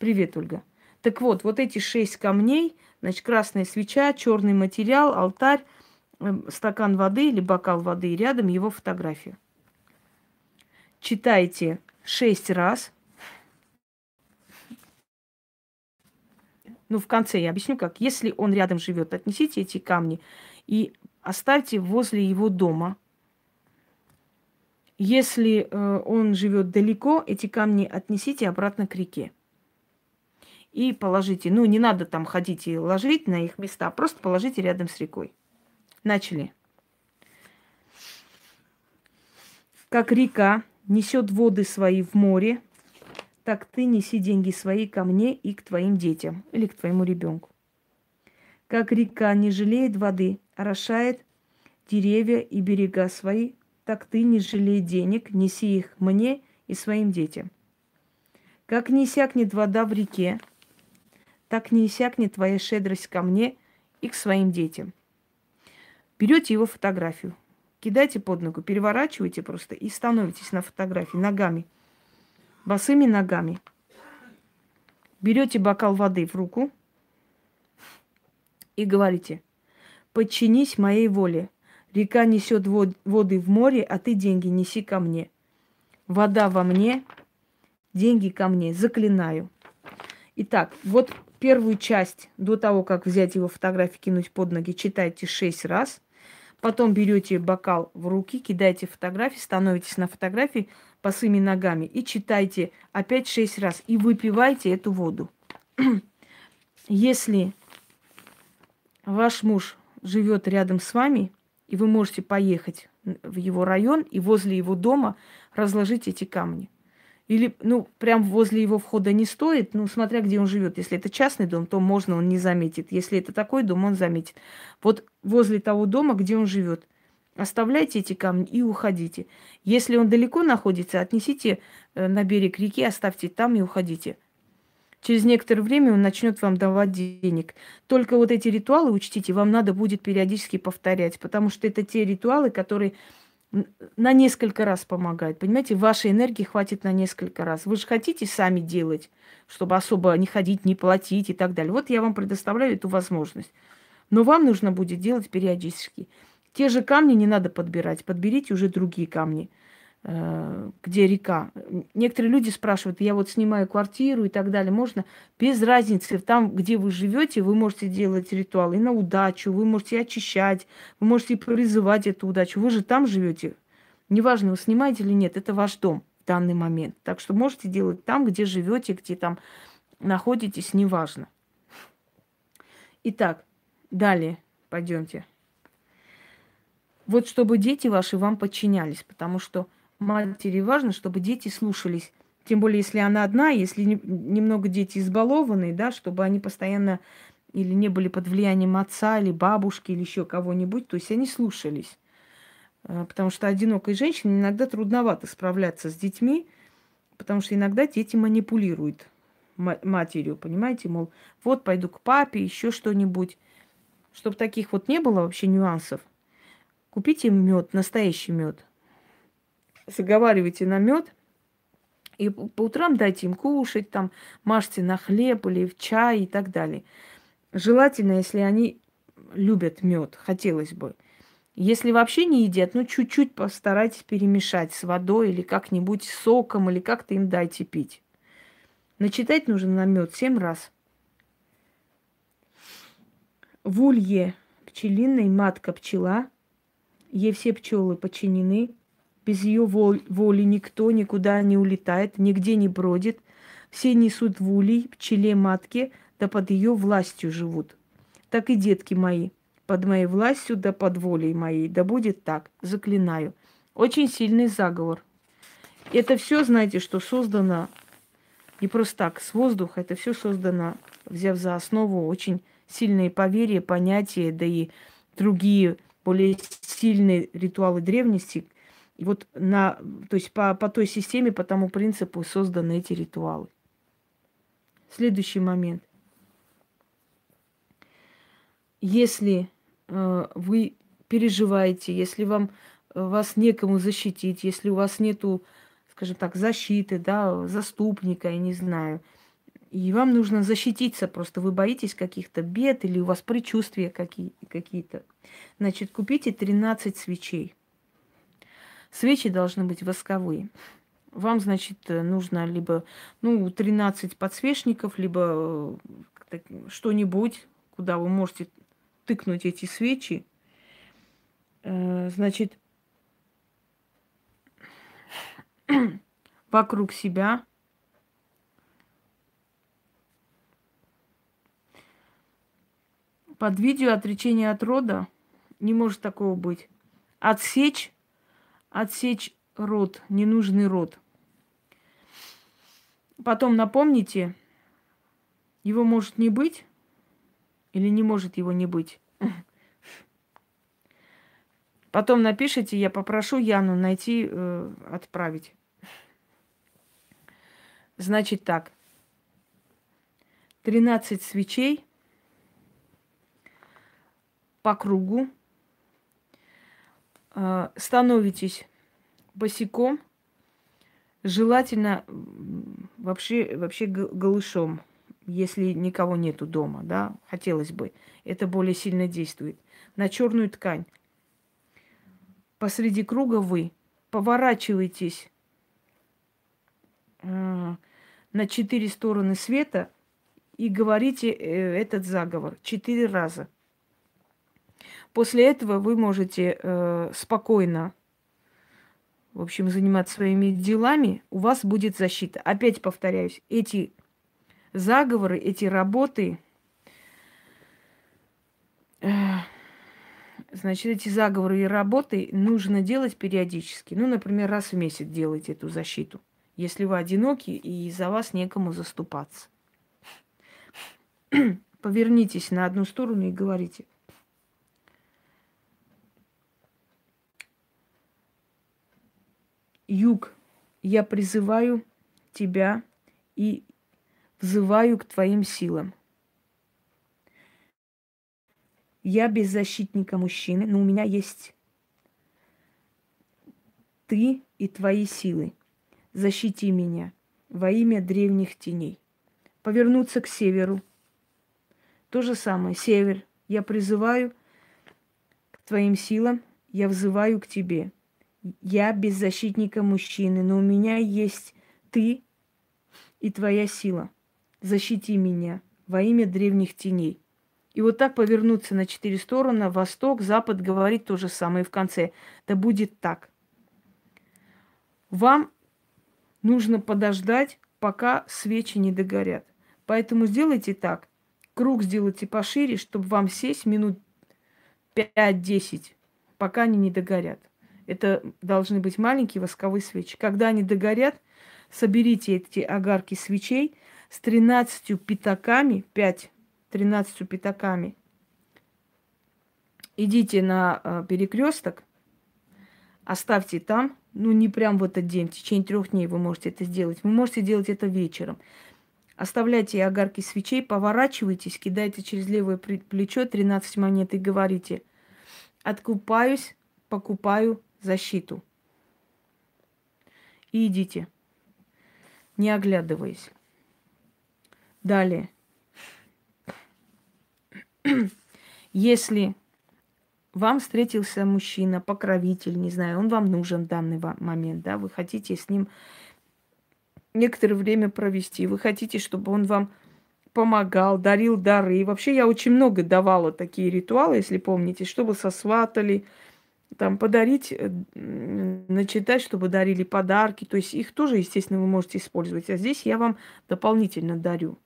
[0.00, 0.64] Привет, Ольга.
[1.00, 5.64] Так вот, вот эти шесть камней, значит, красная свеча, черный материал, алтарь,
[6.48, 9.38] стакан воды или бокал воды, и рядом его фотография.
[11.00, 12.92] Читайте шесть раз.
[16.88, 18.00] Ну, в конце я объясню, как.
[18.00, 20.20] Если он рядом живет, отнесите эти камни
[20.66, 20.92] и
[21.22, 22.96] оставьте возле его дома.
[24.98, 29.32] Если э, он живет далеко, эти камни отнесите обратно к реке
[30.72, 31.50] и положите.
[31.50, 34.98] Ну, не надо там ходить и ложить на их места, а просто положите рядом с
[34.98, 35.32] рекой.
[36.02, 36.52] Начали.
[39.90, 42.62] Как река несет воды свои в море,
[43.44, 47.50] так ты неси деньги свои ко мне и к твоим детям или к твоему ребенку.
[48.66, 51.24] Как река не жалеет воды, орошает
[51.88, 53.52] деревья и берега свои,
[53.84, 57.50] так ты не жалей денег, неси их мне и своим детям.
[58.66, 60.38] Как не иссякнет вода в реке,
[61.48, 63.56] так не иссякнет твоя щедрость ко мне
[64.00, 64.94] и к своим детям.
[66.20, 67.34] Берете его фотографию,
[67.80, 71.66] кидайте под ногу, переворачивайте просто и становитесь на фотографии ногами,
[72.66, 73.58] босыми ногами.
[75.22, 76.70] Берете бокал воды в руку
[78.76, 79.42] и говорите,
[80.12, 81.48] подчинись моей воле.
[81.94, 85.30] Река несет воды в море, а ты деньги неси ко мне.
[86.06, 87.02] Вода во мне,
[87.94, 88.74] деньги ко мне.
[88.74, 89.48] Заклинаю.
[90.36, 91.10] Итак, вот
[91.40, 96.02] Первую часть до того, как взять его фотографию, кинуть под ноги, читайте шесть раз.
[96.60, 100.68] Потом берете бокал в руки, кидаете фотографии, становитесь на фотографии
[101.02, 103.82] босыми ногами и читайте опять шесть раз.
[103.86, 105.30] И выпивайте эту воду.
[106.88, 107.52] Если
[109.04, 111.32] ваш муж живет рядом с вами,
[111.68, 115.16] и вы можете поехать в его район и возле его дома
[115.54, 116.68] разложить эти камни–
[117.30, 120.78] или, ну, прям возле его входа не стоит, ну, смотря где он живет.
[120.78, 122.88] Если это частный дом, то можно, он не заметит.
[122.90, 124.34] Если это такой дом, он заметит.
[124.82, 126.88] Вот возле того дома, где он живет,
[127.36, 129.26] оставляйте эти камни и уходите.
[129.62, 131.60] Если он далеко находится, отнесите
[131.94, 134.16] э, на берег реки, оставьте там и уходите.
[135.00, 137.54] Через некоторое время он начнет вам давать денег.
[137.86, 142.50] Только вот эти ритуалы, учтите, вам надо будет периодически повторять, потому что это те ритуалы,
[142.50, 142.94] которые
[143.96, 145.38] на несколько раз помогает.
[145.38, 147.66] Понимаете, вашей энергии хватит на несколько раз.
[147.66, 149.10] Вы же хотите сами делать,
[149.48, 151.72] чтобы особо не ходить, не платить и так далее.
[151.72, 153.52] Вот я вам предоставляю эту возможность.
[154.10, 156.08] Но вам нужно будет делать периодически.
[156.52, 158.04] Те же камни не надо подбирать.
[158.04, 159.50] Подберите уже другие камни.
[160.02, 161.50] Э, где река.
[161.92, 165.04] Некоторые люди спрашивают, я вот снимаю квартиру и так далее, можно
[165.38, 170.66] без разницы, там, где вы живете, вы можете делать ритуалы на удачу, вы можете очищать,
[171.00, 173.56] вы можете призывать эту удачу, вы же там живете.
[174.08, 176.94] Неважно, вы снимаете или нет, это ваш дом в данный момент.
[177.02, 179.38] Так что можете делать там, где живете, где там
[179.98, 181.28] находитесь, неважно.
[183.04, 183.44] Итак,
[183.90, 184.38] далее
[184.70, 185.26] пойдемте.
[187.06, 189.66] Вот чтобы дети ваши вам подчинялись, потому что
[190.00, 192.12] матери важно, чтобы дети слушались
[192.44, 196.98] Тем более, если она одна, если немного дети избалованные, да, чтобы они постоянно
[197.52, 201.98] или не были под влиянием отца, или бабушки, или еще кого-нибудь, то есть они слушались.
[202.84, 206.46] Э, потому что одинокой женщине иногда трудновато справляться с детьми,
[207.16, 209.06] потому что иногда дети манипулируют
[209.56, 211.12] матерью, понимаете, мол,
[211.44, 213.36] вот пойду к папе, еще что-нибудь.
[214.12, 216.00] Чтобы таких вот не было вообще нюансов,
[216.88, 218.64] купите мед, настоящий мед.
[219.86, 221.12] Заговаривайте на мед,
[222.18, 224.10] и по утрам дайте им кушать, там,
[224.44, 226.84] мажьте на хлеб или в чай и так далее.
[227.52, 228.80] Желательно, если они
[229.32, 230.94] любят мед, хотелось бы.
[231.54, 237.14] Если вообще не едят, ну чуть-чуть постарайтесь перемешать с водой или как-нибудь соком, или как-то
[237.14, 238.02] им дайте пить.
[238.98, 240.70] Начитать нужно на мед семь раз.
[243.64, 244.34] В улье
[244.66, 246.28] пчелиной матка пчела,
[247.10, 248.74] ей все пчелы подчинены,
[249.30, 253.20] без ее воли никто никуда не улетает, нигде не бродит.
[253.70, 257.76] Все несут в улей пчеле матке, да под ее властью живут.
[258.28, 259.30] Так и детки мои,
[259.68, 261.68] под моей властью, да под волей моей.
[261.68, 263.32] Да будет так, заклинаю.
[263.76, 265.04] Очень сильный заговор.
[265.92, 267.68] Это все, знаете, что создано
[268.60, 269.82] не просто так, с воздуха.
[269.82, 270.74] Это все создано,
[271.04, 274.70] взяв за основу очень сильные поверья, понятия, да и
[275.16, 278.44] другие более сильные ритуалы древности.
[279.00, 279.78] Вот на,
[280.08, 283.48] то есть по, по той системе, по тому принципу созданы эти ритуалы.
[284.90, 285.82] Следующий момент.
[288.80, 289.48] Если
[289.88, 290.74] э, вы
[291.08, 292.50] переживаете, если вам
[292.94, 295.42] э, вас некому защитить, если у вас нету,
[295.90, 299.00] скажем так, защиты, да, заступника, я не знаю,
[299.70, 305.04] и вам нужно защититься, просто вы боитесь каких-то бед или у вас предчувствия какие- какие-то,
[305.58, 307.54] значит, купите 13 свечей.
[308.90, 310.48] Свечи должны быть восковые.
[311.12, 312.84] Вам, значит, нужно либо,
[313.20, 315.78] ну, 13 подсвечников, либо
[316.30, 316.38] э,
[316.68, 318.48] что-нибудь, куда вы можете
[319.06, 320.24] тыкнуть эти свечи,
[321.62, 322.58] э, значит,
[326.50, 327.44] вокруг себя.
[333.38, 335.08] Под видео отречение от рода
[335.60, 336.68] не может такого быть.
[337.20, 337.92] Отсечь,
[338.70, 340.98] отсечь род, ненужный род.
[343.22, 344.34] Потом напомните,
[345.62, 346.64] его может не быть,
[347.72, 348.98] или не может его не быть.
[351.90, 355.52] Потом напишите, я попрошу Яну найти, э, отправить.
[357.96, 358.72] Значит так.
[360.62, 361.84] 13 свечей
[364.62, 365.28] по кругу.
[367.34, 368.66] Э, становитесь
[369.34, 370.00] босиком.
[371.22, 372.04] Желательно
[372.96, 374.80] вообще, вообще голышом
[375.30, 377.92] если никого нету дома, да, хотелось бы.
[378.24, 379.58] Это более сильно действует.
[379.96, 380.84] На черную ткань.
[382.58, 383.72] Посреди круга вы
[384.10, 385.30] поворачиваетесь
[387.22, 387.74] э,
[388.32, 389.90] на четыре стороны света
[390.56, 393.48] и говорите э, этот заговор четыре раза.
[395.12, 397.92] После этого вы можете э, спокойно,
[399.32, 401.22] в общем, заниматься своими делами.
[401.30, 402.40] У вас будет защита.
[402.40, 403.92] Опять повторяюсь, эти
[404.72, 406.38] заговоры, эти работы,
[410.52, 413.94] значит, эти заговоры и работы нужно делать периодически.
[413.94, 416.20] Ну, например, раз в месяц делайте эту защиту,
[416.56, 419.48] если вы одиноки и за вас некому заступаться.
[421.80, 423.84] Повернитесь на одну сторону и говорите.
[429.90, 430.32] Юг,
[430.82, 431.84] я призываю
[432.32, 432.84] тебя
[433.34, 433.64] и
[434.40, 435.94] взываю к твоим силам.
[439.02, 441.54] Я без защитника мужчины, но у меня есть
[444.06, 445.54] ты и твои силы.
[446.12, 447.12] Защити меня
[447.48, 449.00] во имя древних теней.
[449.62, 450.82] Повернуться к северу.
[452.10, 452.76] То же самое.
[452.76, 453.24] Север.
[453.48, 454.32] Я призываю
[455.50, 457.90] к твоим силам, я взываю к тебе.
[458.60, 461.54] Я без защитника мужчины, но у меня есть
[461.90, 462.24] ты
[463.20, 464.10] и твоя сила
[464.60, 467.20] защити меня во имя древних теней.
[467.72, 472.12] И вот так повернуться на четыре стороны, восток, запад, говорит то же самое в конце.
[472.46, 473.30] Да будет так.
[475.08, 475.50] Вам
[476.42, 479.46] нужно подождать, пока свечи не догорят.
[479.86, 481.08] Поэтому сделайте так.
[481.54, 483.98] Круг сделайте пошире, чтобы вам сесть минут
[484.94, 485.92] 5-10,
[486.38, 487.49] пока они не догорят.
[487.90, 490.16] Это должны быть маленькие восковые свечи.
[490.16, 491.20] Когда они догорят,
[491.72, 493.74] соберите эти огарки свечей
[494.10, 496.30] с 13 пятаками, 5,
[496.70, 497.96] 13 пятаками.
[499.96, 501.82] Идите на э, перекресток,
[503.04, 506.64] оставьте там, ну не прям в этот день, в течение трех дней вы можете это
[506.64, 507.00] сделать.
[507.02, 508.38] Вы можете делать это вечером.
[509.16, 514.84] Оставляйте огарки свечей, поворачивайтесь, кидайте через левое плечо 13 монет и говорите,
[515.64, 516.54] откупаюсь,
[516.88, 518.42] покупаю защиту.
[520.52, 521.06] И идите,
[522.36, 523.30] не оглядываясь.
[524.82, 525.30] Далее.
[528.72, 529.34] Если
[530.32, 535.36] вам встретился мужчина, покровитель, не знаю, он вам нужен в данный момент, да, вы хотите
[535.36, 535.68] с ним
[537.14, 538.46] некоторое время провести.
[538.46, 539.72] Вы хотите, чтобы он вам
[540.32, 541.78] помогал, дарил дары.
[541.78, 546.04] И вообще я очень много давала такие ритуалы, если помните, чтобы сосватали,
[546.76, 550.44] там подарить, э, начитать, чтобы дарили подарки.
[550.44, 552.50] То есть их тоже, естественно, вы можете использовать.
[552.50, 553.18] А здесь я вам
[553.48, 554.58] дополнительно дарю.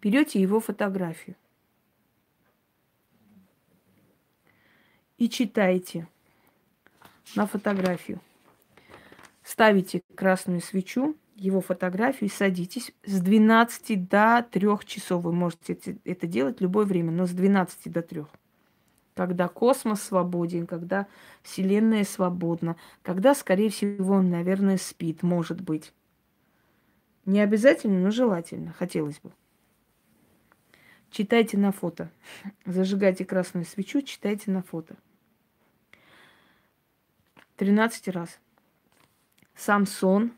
[0.00, 1.36] Берете его фотографию
[5.18, 6.08] и читаете
[7.36, 8.20] на фотографию
[9.42, 12.92] ставите красную свечу, его фотографию и садитесь.
[13.04, 18.02] С 12 до 3 часов вы можете это делать любое время, но с 12 до
[18.02, 18.24] 3.
[19.14, 21.06] Когда космос свободен, когда
[21.42, 25.92] Вселенная свободна, когда, скорее всего, он, наверное, спит, может быть.
[27.26, 29.32] Не обязательно, но желательно, хотелось бы.
[31.10, 32.10] Читайте на фото.
[32.64, 34.96] Зажигайте красную свечу, читайте на фото.
[37.56, 38.40] 13 раз.
[39.54, 40.32] Самсон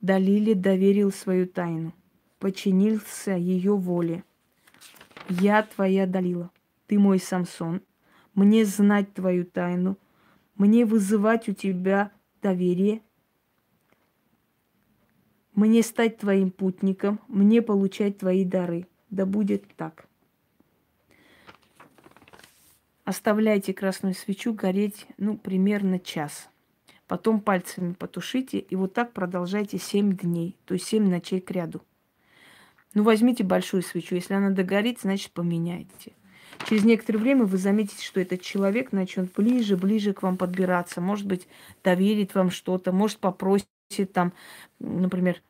[0.00, 1.92] Далиле доверил свою тайну,
[2.38, 4.22] подчинился ее воле.
[5.28, 6.50] Я твоя Далила,
[6.86, 7.82] ты мой Самсон,
[8.34, 9.98] мне знать твою тайну,
[10.56, 12.12] мне вызывать у тебя
[12.42, 13.02] доверие,
[15.54, 18.86] мне стать твоим путником, мне получать твои дары.
[19.10, 20.08] Да будет так.
[23.04, 26.48] Оставляйте красную свечу гореть, ну, примерно час–
[27.06, 31.82] потом пальцами потушите, и вот так продолжайте 7 дней, то есть 7 ночей к ряду.
[32.94, 36.12] Ну, возьмите большую свечу, если она догорит, значит, поменяйте.
[36.66, 41.26] Через некоторое время вы заметите, что этот человек начнет ближе, ближе к вам подбираться, может
[41.26, 41.46] быть,
[41.82, 43.68] доверит вам что-то, может, попросит
[44.12, 44.32] там,
[44.78, 45.42] например,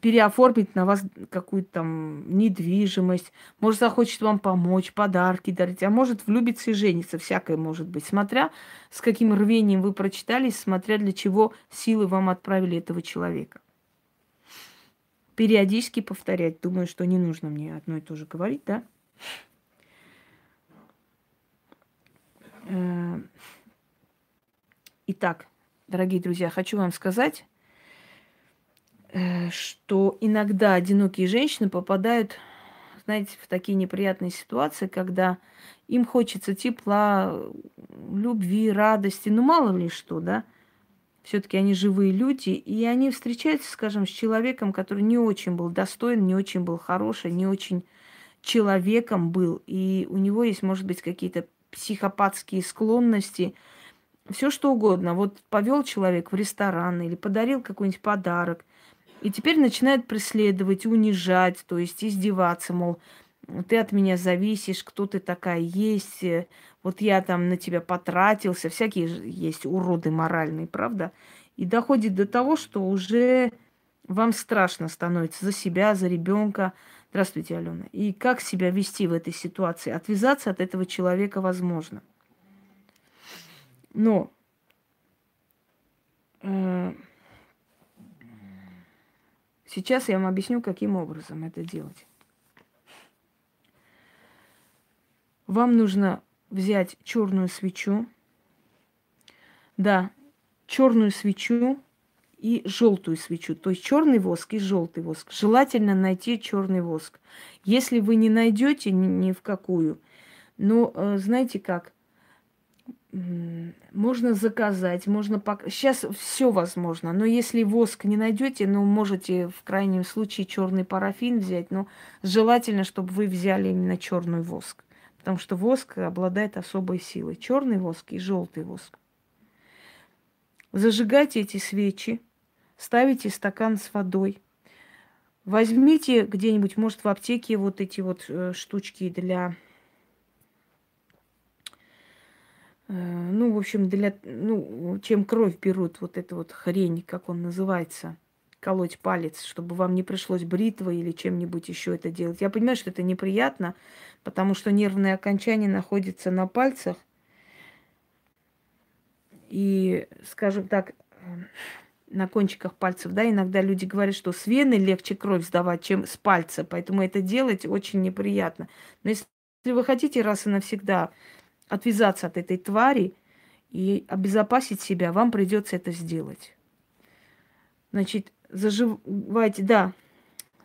[0.00, 6.70] переоформить на вас какую-то там недвижимость, может, захочет вам помочь, подарки дарить, а может, влюбиться
[6.70, 8.50] и жениться, всякое может быть, смотря
[8.90, 13.60] с каким рвением вы прочитали, смотря для чего силы вам отправили этого человека.
[15.34, 18.82] Периодически повторять, думаю, что не нужно мне одно и то же говорить, да?
[22.40, 22.57] Э,
[25.06, 25.46] итак,
[25.86, 27.44] дорогие друзья, хочу вам сказать,
[29.10, 32.38] Э, что иногда одинокие женщины попадают,
[33.06, 35.38] знаете, в такие неприятные ситуации, когда
[35.86, 37.40] им хочется тепла,
[38.12, 40.44] любви, радости, ну мало ли что, да.
[41.22, 46.26] Все-таки они живые люди, и они встречаются, скажем, с человеком, который не очень был достоин,
[46.26, 47.84] не очень был хороший, не очень
[48.42, 53.54] человеком был, и у него есть, может быть, какие-то психопатские склонности,
[54.30, 55.14] все что угодно.
[55.14, 58.64] Вот повел человек в ресторан или подарил какой-нибудь подарок,
[59.20, 62.98] и теперь начинает преследовать, унижать, то есть издеваться, мол,
[63.68, 66.22] ты от меня зависишь, кто ты такая есть,
[66.82, 71.12] вот я там на тебя потратился, всякие есть уроды моральные, правда?
[71.56, 73.52] И доходит до того, что уже
[74.08, 76.72] вам страшно становится за себя, за ребенка.
[77.10, 77.84] Здравствуйте, Алена.
[77.92, 79.90] И как себя вести в этой ситуации?
[79.92, 82.02] Отвязаться от этого человека возможно.
[83.94, 84.30] Но
[86.42, 86.92] э,
[89.68, 92.06] Сейчас я вам объясню, каким образом это делать.
[95.46, 98.06] Вам нужно взять черную свечу.
[99.76, 100.10] Да,
[100.66, 101.78] черную свечу
[102.38, 103.54] и желтую свечу.
[103.54, 105.32] То есть черный воск и желтый воск.
[105.32, 107.20] Желательно найти черный воск.
[107.64, 110.00] Если вы не найдете ни, в какую,
[110.56, 111.92] ну, э, знаете как,
[113.92, 115.62] можно заказать, можно пок...
[115.66, 121.38] сейчас все возможно, но если воск не найдете, ну можете в крайнем случае черный парафин
[121.38, 121.86] взять, но
[122.22, 124.84] желательно, чтобы вы взяли именно черный воск,
[125.16, 127.36] потому что воск обладает особой силой.
[127.36, 128.98] Черный воск и желтый воск.
[130.72, 132.20] Зажигайте эти свечи,
[132.78, 134.38] ставите стакан с водой.
[135.44, 139.54] Возьмите где-нибудь, может, в аптеке вот эти вот э, штучки для
[142.88, 147.42] Э, ну, в общем, для, ну, чем кровь берут, вот это вот хрень, как он
[147.42, 148.16] называется,
[148.60, 152.40] колоть палец, чтобы вам не пришлось бритвой или чем-нибудь еще это делать.
[152.40, 153.74] Я понимаю, что это неприятно,
[154.24, 156.96] потому что нервные окончания находятся на пальцах.
[159.50, 160.92] И, скажем так,
[162.10, 166.16] на кончиках пальцев, да, иногда люди говорят, что с вены легче кровь сдавать, чем с
[166.16, 168.68] пальца, поэтому это делать очень неприятно.
[169.02, 169.26] Но если
[169.64, 171.10] вы хотите раз и навсегда
[171.68, 173.14] отвязаться от этой твари
[173.70, 176.56] и обезопасить себя, вам придется это сделать.
[177.92, 179.92] Значит, заживайте, да,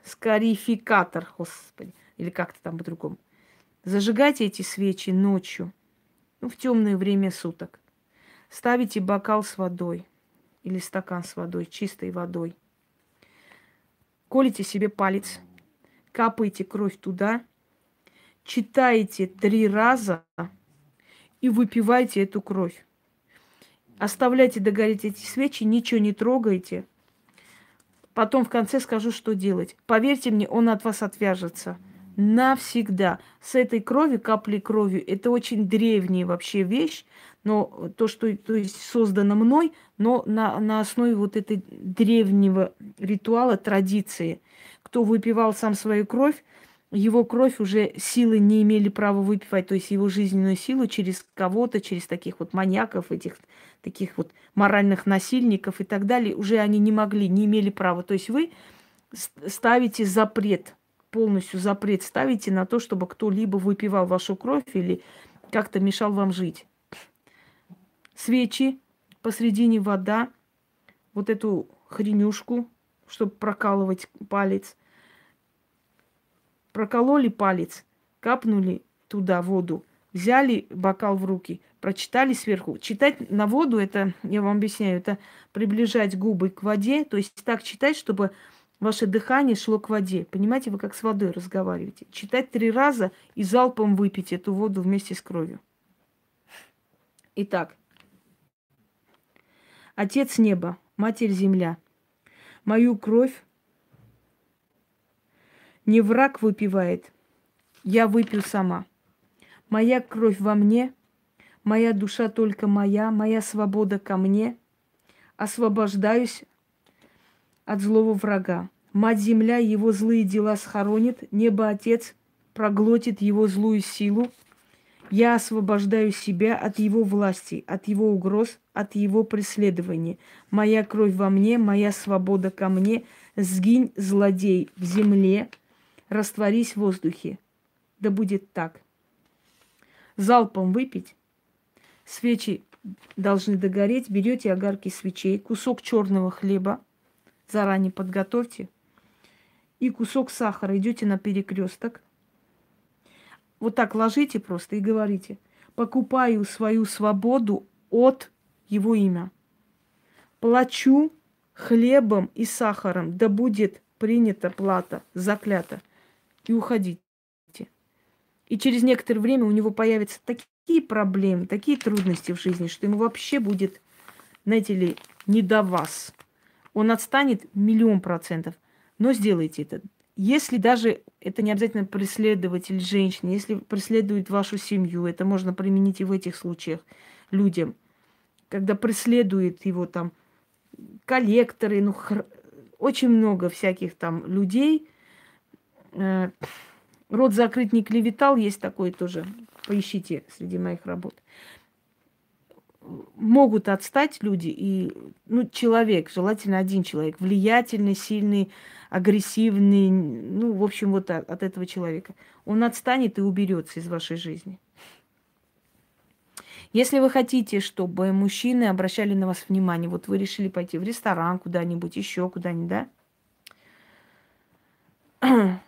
[0.04, 3.18] скарификатор, господи, или как-то там по-другому.
[3.84, 5.74] Зажигайте эти свечи ночью,
[6.40, 7.80] ну, в темное время суток.
[8.50, 10.06] Ставите бокал с водой
[10.64, 12.56] или стакан с водой, чистой водой.
[14.30, 15.40] Колите себе палец,
[16.12, 17.44] капаете кровь туда,
[18.44, 20.24] читаете три раза
[21.42, 22.86] и выпивайте эту кровь.
[24.00, 26.86] Оставляйте догореть эти свечи, ничего не трогайте.
[28.14, 29.76] Потом в конце скажу, что делать.
[29.86, 31.78] Поверьте мне, он от вас отвяжется.
[32.16, 33.20] Навсегда.
[33.42, 37.06] С этой крови, каплей крови, это очень древняя вообще вещь,
[37.44, 43.58] но то, что то есть создано мной, но на, на основе вот этой древнего ритуала,
[43.58, 44.42] традиции.
[44.82, 46.44] Кто выпивал сам свою кровь,
[46.92, 51.82] его кровь уже силы не имели права выпивать, то есть его жизненную силу через кого-то,
[51.82, 53.38] через таких вот маньяков, этих
[53.82, 58.04] таких вот моральных насильников и так далее, уже они не могли, не имели права.
[58.04, 58.52] То есть вы
[59.48, 60.76] ставите запрет,
[61.10, 65.02] полностью запрет ставите на то, чтобы кто-либо выпивал вашу кровь или
[65.52, 66.66] как-то мешал вам жить.
[68.16, 68.80] Свечи,
[69.22, 70.32] посредине вода,
[71.14, 72.70] вот эту хренюшку,
[73.08, 74.76] чтобы прокалывать палец–
[76.74, 77.86] прокололи палец,
[78.20, 82.78] капнули туда воду, взяли бокал в руки, прочитали сверху.
[82.80, 85.18] Читать на воду, это, я вам объясняю, это
[85.54, 88.32] приближать губы к воде, то есть так читать, чтобы
[88.80, 90.26] ваше дыхание шло к воде.
[90.30, 92.08] Понимаете, вы как с водой разговариваете.
[92.12, 95.60] Читать три раза и залпом выпить эту воду вместе с кровью.
[97.36, 97.78] Итак,
[99.96, 101.78] Отец неба, Матерь земля,
[102.66, 103.44] мою кровь
[105.86, 107.12] не враг выпивает,
[107.84, 108.86] я выпью сама.
[109.70, 110.94] Моя кровь во мне,
[111.64, 114.58] моя душа только моя, моя свобода ко мне.
[115.36, 116.44] Освобождаюсь
[117.66, 118.70] от злого врага.
[118.94, 122.16] Мать-Земля его злые дела схоронит, небо-отец
[122.54, 124.32] проглотит его злую силу.
[125.14, 130.18] Я освобождаю себя от его власти, от его угроз, от его преследования.
[130.50, 133.04] Моя кровь во мне, моя свобода ко мне.
[133.36, 135.52] Сгинь, злодей, в земле,
[136.10, 137.38] растворись в воздухе.
[138.00, 138.82] Да будет так.
[140.18, 141.16] Залпом выпить.
[142.06, 142.64] Свечи
[143.16, 144.10] должны догореть.
[144.10, 146.82] Берете огарки свечей, кусок черного хлеба,
[147.48, 148.68] заранее подготовьте,
[149.80, 150.76] и кусок сахара.
[150.76, 152.02] Идете на перекресток.
[153.64, 155.40] Вот так ложите просто и говорите.
[155.74, 158.30] Покупаю свою свободу от
[158.68, 159.32] его имя.
[160.42, 161.14] Плачу
[161.54, 165.80] хлебом и сахаром, да будет принята плата, заклята
[166.46, 167.00] и уходите.
[168.48, 172.98] И через некоторое время у него появятся такие проблемы, такие трудности в жизни, что ему
[172.98, 173.80] вообще будет,
[174.44, 176.14] знаете ли, не до вас.
[176.74, 178.56] Он отстанет миллион процентов.
[178.98, 179.80] Но сделайте это.
[180.16, 186.06] Если даже это не обязательно преследователь женщины, если преследует вашу семью, это можно применить и
[186.06, 186.82] в этих случаях
[187.32, 187.76] людям,
[188.50, 190.12] когда преследует его там
[191.06, 192.26] коллекторы, ну, хр...
[192.78, 194.88] очень много всяких там людей,
[195.94, 196.30] Э,
[197.10, 199.26] рот закрыть не клеветал, есть такой тоже.
[199.68, 201.16] Поищите среди моих работ.
[203.16, 204.92] Могут отстать люди и,
[205.28, 208.52] ну, человек, желательно один человек, влиятельный, сильный,
[208.94, 212.14] агрессивный, ну, в общем, вот от, от этого человека.
[212.46, 214.60] Он отстанет и уберется из вашей жизни.
[216.74, 221.40] Если вы хотите, чтобы мужчины обращали на вас внимание, вот вы решили пойти в ресторан
[221.40, 222.88] куда-нибудь, еще куда-нибудь, да?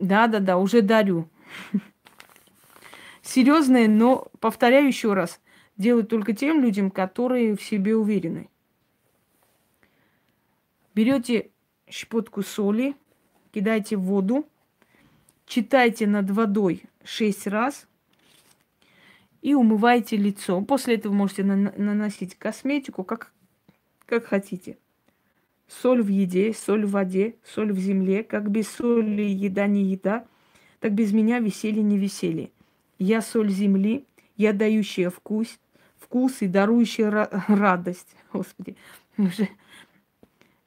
[0.00, 1.28] Да-да-да, уже дарю.
[3.22, 5.40] Серьезное, но, повторяю еще раз,
[5.76, 8.48] делают только тем людям, которые в себе уверены.
[10.96, 11.51] Берете
[11.92, 12.94] щепотку соли,
[13.52, 14.46] кидаете в воду,
[15.46, 17.86] читайте над водой шесть раз
[19.42, 20.62] и умывайте лицо.
[20.62, 23.32] После этого можете наносить косметику, как,
[24.06, 24.78] как хотите.
[25.68, 30.24] Соль в еде, соль в воде, соль в земле, как без соли еда не еда,
[30.80, 32.50] так без меня веселье не веселье.
[32.98, 34.04] Я соль земли,
[34.36, 35.58] я дающая вкус,
[35.98, 38.16] вкус и дарующая радость.
[38.32, 38.76] Господи,
[39.16, 39.48] уже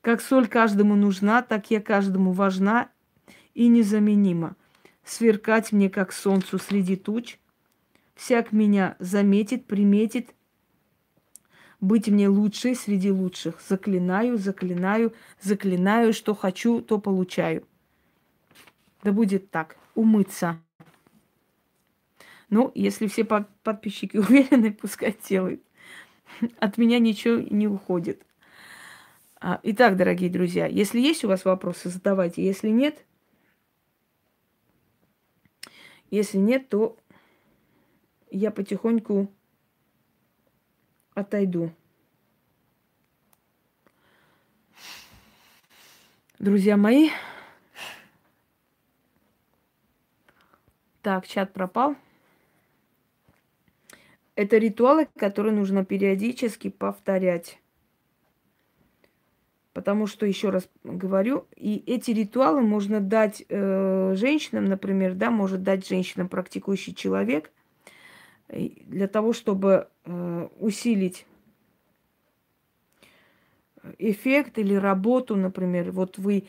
[0.06, 2.89] как соль каждому нужна, так я каждому важна
[3.56, 4.56] и незаменима.
[5.03, 7.39] Сверкать мне, как солнцу среди туч.
[8.14, 10.36] Всяк меня заметит, приметит.
[11.82, 13.60] Быть мне лучшей среди лучших.
[13.68, 17.68] Заклинаю, заклинаю, заклинаю, что хочу, то получаю.
[19.01, 19.76] Да будет так.
[19.95, 20.62] Умыться.
[22.51, 25.64] Ну, если все подписчики уверены, пускай делают.
[26.60, 28.22] От меня ничего не уходит.
[29.48, 32.43] А, итак, дорогие друзья, если есть у вас вопросы, задавайте.
[32.43, 33.06] Если нет,
[36.10, 36.98] если нет, то
[38.32, 39.32] я потихоньку
[41.14, 41.72] отойду.
[46.39, 47.12] Друзья мои,
[51.04, 51.96] так, чат пропал.
[54.34, 57.60] Это ритуалы, которые нужно периодически повторять.
[59.76, 65.63] Потому что, еще раз говорю, и эти ритуалы можно дать э, женщинам, например, да, может
[65.63, 67.51] дать женщинам практикующий человек,
[68.47, 71.26] для того, чтобы э, усилить
[73.97, 75.91] эффект или работу, например.
[75.91, 76.45] Вот вы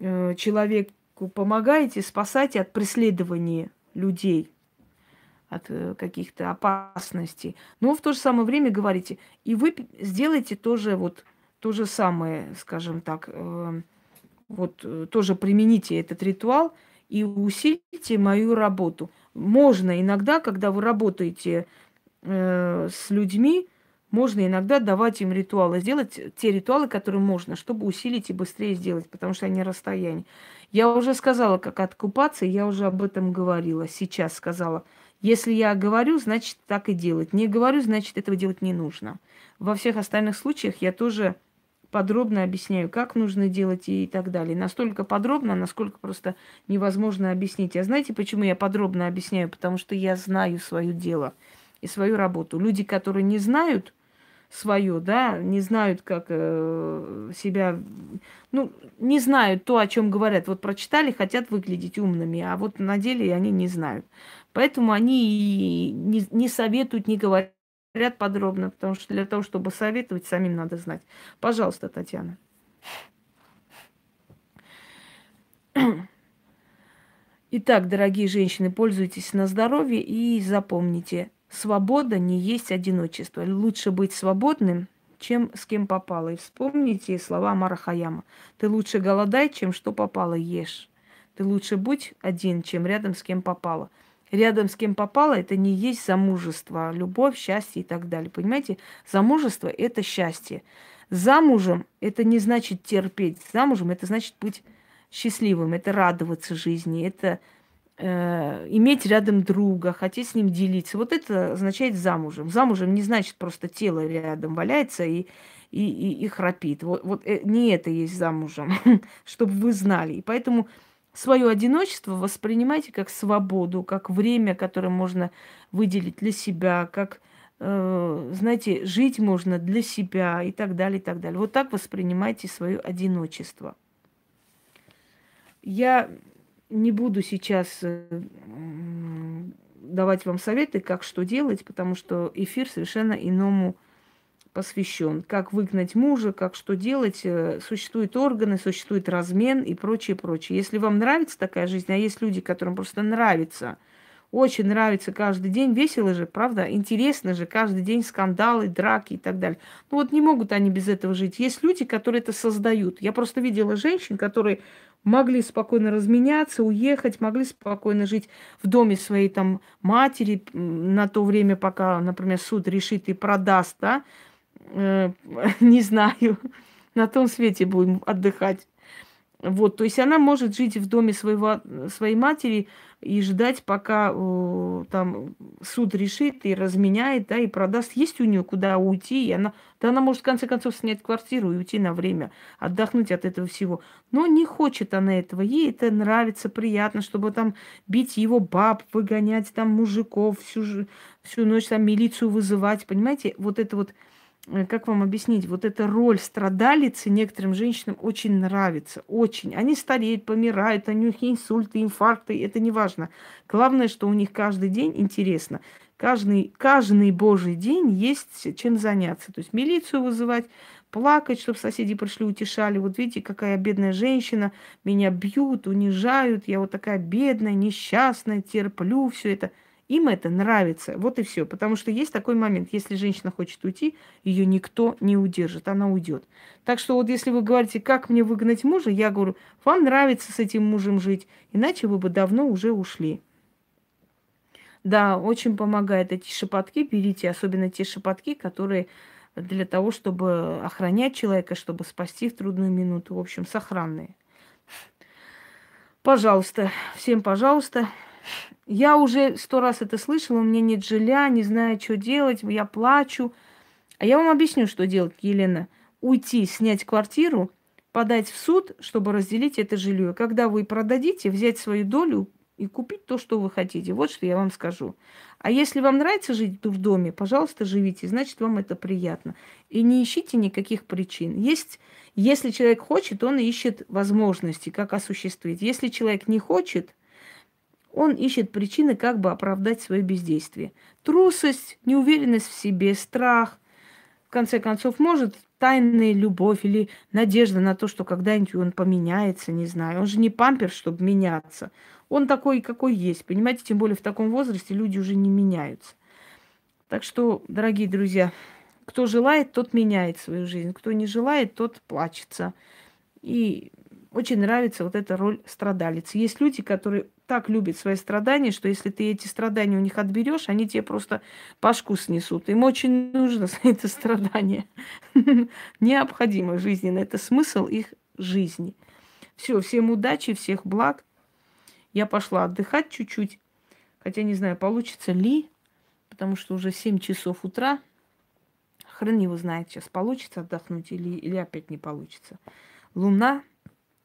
[0.00, 0.92] э, человеку
[1.32, 4.50] помогаете, спасаете от преследования людей–
[5.48, 7.54] от э, каких-то опасностей.
[7.80, 11.24] Но в то же самое время говорите, и вы сделайте тоже вот
[11.66, 13.80] то же самое, скажем так, э,
[14.48, 16.72] вот э, тоже примените этот ритуал
[17.08, 19.10] и усилите мою работу.
[19.34, 21.66] Можно иногда, когда вы работаете
[22.22, 23.66] э, с людьми,
[24.12, 29.10] можно иногда давать им ритуалы, сделать те ритуалы, которые можно, чтобы усилить и быстрее сделать,
[29.10, 30.24] потому что они расстояние.
[30.70, 34.84] Я уже сказала, как откупаться, я уже об этом говорила, сейчас сказала–
[35.20, 37.32] если я говорю, значит так и делать.
[37.32, 39.18] Не говорю, значит этого делать не нужно.
[39.58, 41.36] Во всех остальных случаях я тоже
[41.96, 44.54] подробно объясняю, как нужно делать и так далее.
[44.54, 46.34] Настолько подробно, насколько просто
[46.68, 47.74] невозможно объяснить.
[47.74, 49.48] А знаете, почему я подробно объясняю?
[49.48, 51.32] Потому что я знаю свое дело
[51.80, 52.58] и свою работу.
[52.58, 53.94] Люди, которые не знают
[54.50, 57.80] свое, да, не знают, как э, себя,
[58.52, 60.48] ну, не знают то, о чем говорят.
[60.48, 64.04] Вот прочитали, хотят выглядеть умными, а вот на деле они не знают.
[64.52, 67.55] Поэтому они не, не советуют, не говорят
[68.18, 71.02] подробно, потому что для того, чтобы советовать, самим надо знать.
[71.40, 72.36] Пожалуйста, Татьяна.
[77.50, 83.42] Итак, дорогие женщины, пользуйтесь на здоровье и запомните, свобода не есть одиночество.
[83.42, 84.88] Лучше быть свободным,
[85.18, 86.32] чем с кем попало.
[86.32, 88.24] И вспомните слова Марахаяма.
[88.58, 90.88] Ты лучше голодай, чем что попало ешь.
[91.34, 93.90] Ты лучше будь один, чем рядом с кем попало
[94.30, 98.30] рядом с кем попало, это не есть замужество, любовь, счастье и так далее.
[98.30, 98.78] Понимаете?
[99.10, 100.62] Замужество– это счастье.
[101.10, 103.38] Замужем– это не значит терпеть.
[103.52, 104.62] Замужем– это значит быть
[105.10, 107.38] счастливым, это радоваться жизни, это
[107.98, 110.98] э, иметь рядом друга, хотеть с ним делиться.
[110.98, 112.50] Вот это означает замужем.
[112.50, 115.26] Замужем не значит просто тело рядом валяется и,
[115.70, 116.82] и, и, и храпит.
[116.82, 118.74] Вот, вот э, не это есть замужем,
[119.24, 120.14] чтобы вы знали.
[120.14, 120.68] И поэтому
[121.16, 125.30] свое одиночество воспринимайте как свободу, как время, которое можно
[125.72, 127.20] выделить для себя, как,
[127.58, 131.38] э, знаете, жить можно для себя и так далее, и так далее.
[131.38, 133.76] Вот так воспринимайте свое одиночество.
[135.62, 136.10] Я
[136.68, 138.22] не буду сейчас э,
[139.76, 143.76] давать вам советы, как что делать, потому что эфир совершенно иному
[144.56, 145.22] посвящен.
[145.22, 147.20] Как выгнать мужа, как что делать.
[147.24, 150.56] Э, существуют органы, существует размен и прочее, прочее.
[150.56, 153.76] Если вам нравится такая жизнь, а есть люди, которым просто нравится,
[154.32, 159.38] очень нравится каждый день, весело же, правда, интересно же, каждый день скандалы, драки и так
[159.38, 159.58] далее.
[159.90, 161.38] Ну вот не могут они без этого жить.
[161.38, 163.02] Есть люди, которые это создают.
[163.02, 164.60] Я просто видела женщин, которые
[165.04, 168.30] могли спокойно разменяться, уехать, могли спокойно жить
[168.62, 174.02] в доме своей там матери на то время, пока, например, суд решит и продаст, да,
[175.60, 176.38] не знаю,
[176.94, 178.66] на том свете будем отдыхать.
[179.42, 181.60] Вот, то есть она может жить в доме своего,
[181.94, 182.68] своей матери
[183.02, 187.92] и ждать, пока э, там суд решит и разменяет, да, и продаст.
[187.94, 191.52] Есть у нее куда уйти, и она, да она может в конце концов снять квартиру
[191.52, 193.82] и уйти на время, отдохнуть от этого всего.
[194.10, 197.54] Но не хочет она этого, ей это нравится, приятно, чтобы там
[197.86, 200.86] бить его баб, выгонять там мужиков, всю,
[201.22, 203.92] всю ночь там милицию вызывать, понимаете, вот это вот Э,
[204.68, 209.54] как вам объяснить, вот эта роль страдалицы некоторым женщинам очень нравится, очень.
[209.54, 213.10] Они стареют, помирают, у них инсульты, инфаркты, это не важно.
[213.48, 215.60] Главное, что у них каждый день интересно.
[215.96, 219.32] Каждый, каждый божий день есть чем заняться.
[219.32, 220.44] То есть милицию вызывать,
[220.90, 222.78] плакать, чтобы соседи пришли, утешали.
[222.78, 224.52] Вот видите, какая бедная женщина,
[224.84, 229.50] меня бьют, унижают, я вот такая бедная, несчастная, терплю все это.
[229.88, 230.94] Им это нравится.
[230.96, 231.46] Вот и все.
[231.46, 236.24] Потому что есть такой момент, если женщина хочет уйти, ее никто не удержит, она уйдет.
[236.64, 240.40] Так что вот если вы говорите, как мне выгнать мужа, я говорю, вам нравится с
[240.40, 243.22] этим мужем жить, иначе вы бы давно уже ушли.
[244.82, 248.88] Да, очень помогает эти шепотки, берите, особенно те шепотки, которые
[249.36, 253.14] для того, чтобы охранять человека, чтобы спасти в трудную минуту.
[253.14, 254.16] В общем, сохранные.
[256.02, 257.88] Пожалуйста, всем пожалуйста.
[258.66, 262.64] Я уже сто раз это слышала, у меня нет жилья, не знаю, что делать, я
[262.64, 263.32] плачу.
[263.98, 265.68] А я вам объясню, что делать, Елена.
[266.00, 267.50] Уйти, снять квартиру,
[267.92, 270.14] подать в суд, чтобы разделить это жилье.
[270.14, 273.92] Когда вы продадите, взять свою долю, и купить то, что вы хотите.
[273.92, 274.96] Вот что я вам скажу.
[275.38, 279.34] А если вам нравится жить в доме, пожалуйста, живите, значит, вам это приятно.
[279.68, 281.38] И не ищите никаких причин.
[281.38, 281.78] Есть,
[282.14, 285.60] если человек хочет, он ищет возможности, как осуществить.
[285.60, 286.94] Если человек не хочет,
[287.96, 290.72] он ищет причины, как бы оправдать свое бездействие.
[291.02, 293.58] Трусость, неуверенность в себе, страх,
[294.28, 299.64] в конце концов, может тайная любовь или надежда на то, что когда-нибудь он поменяется, не
[299.64, 300.00] знаю.
[300.00, 301.70] Он же не пампер, чтобы меняться.
[302.10, 303.64] Он такой, какой есть, понимаете?
[303.64, 305.94] Тем более в таком возрасте люди уже не меняются.
[306.88, 308.30] Так что, дорогие друзья,
[308.84, 310.74] кто желает, тот меняет свою жизнь.
[310.74, 312.52] Кто не желает, тот плачется.
[313.22, 313.72] И
[314.12, 316.18] очень нравится вот эта роль страдалицы.
[316.18, 320.48] Есть люди, которые так любят свои страдания, что если ты эти страдания у них отберешь,
[320.48, 321.22] они тебе просто
[321.60, 322.48] пашку снесут.
[322.48, 324.66] Им очень нужно это страдание.
[325.80, 327.00] Необходимо жизненно.
[327.00, 328.74] Это смысл их жизни.
[329.34, 331.04] Все, всем удачи, всех благ.
[331.92, 333.38] Я пошла отдыхать чуть-чуть.
[333.98, 335.50] Хотя не знаю, получится ли,
[336.08, 337.80] потому что уже 7 часов утра.
[338.86, 342.38] Хрен его знает, сейчас получится отдохнуть или, или опять не получится.
[342.94, 343.42] Луна,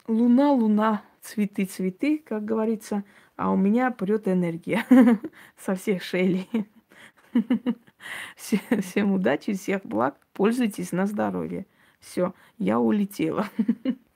[0.07, 3.03] луна, луна, цветы, цветы, как говорится,
[3.36, 4.86] а у меня прет энергия
[5.57, 6.49] со всех шейлей.
[8.36, 11.65] Всем удачи, всех благ, пользуйтесь на здоровье.
[11.99, 13.47] Все, я улетела.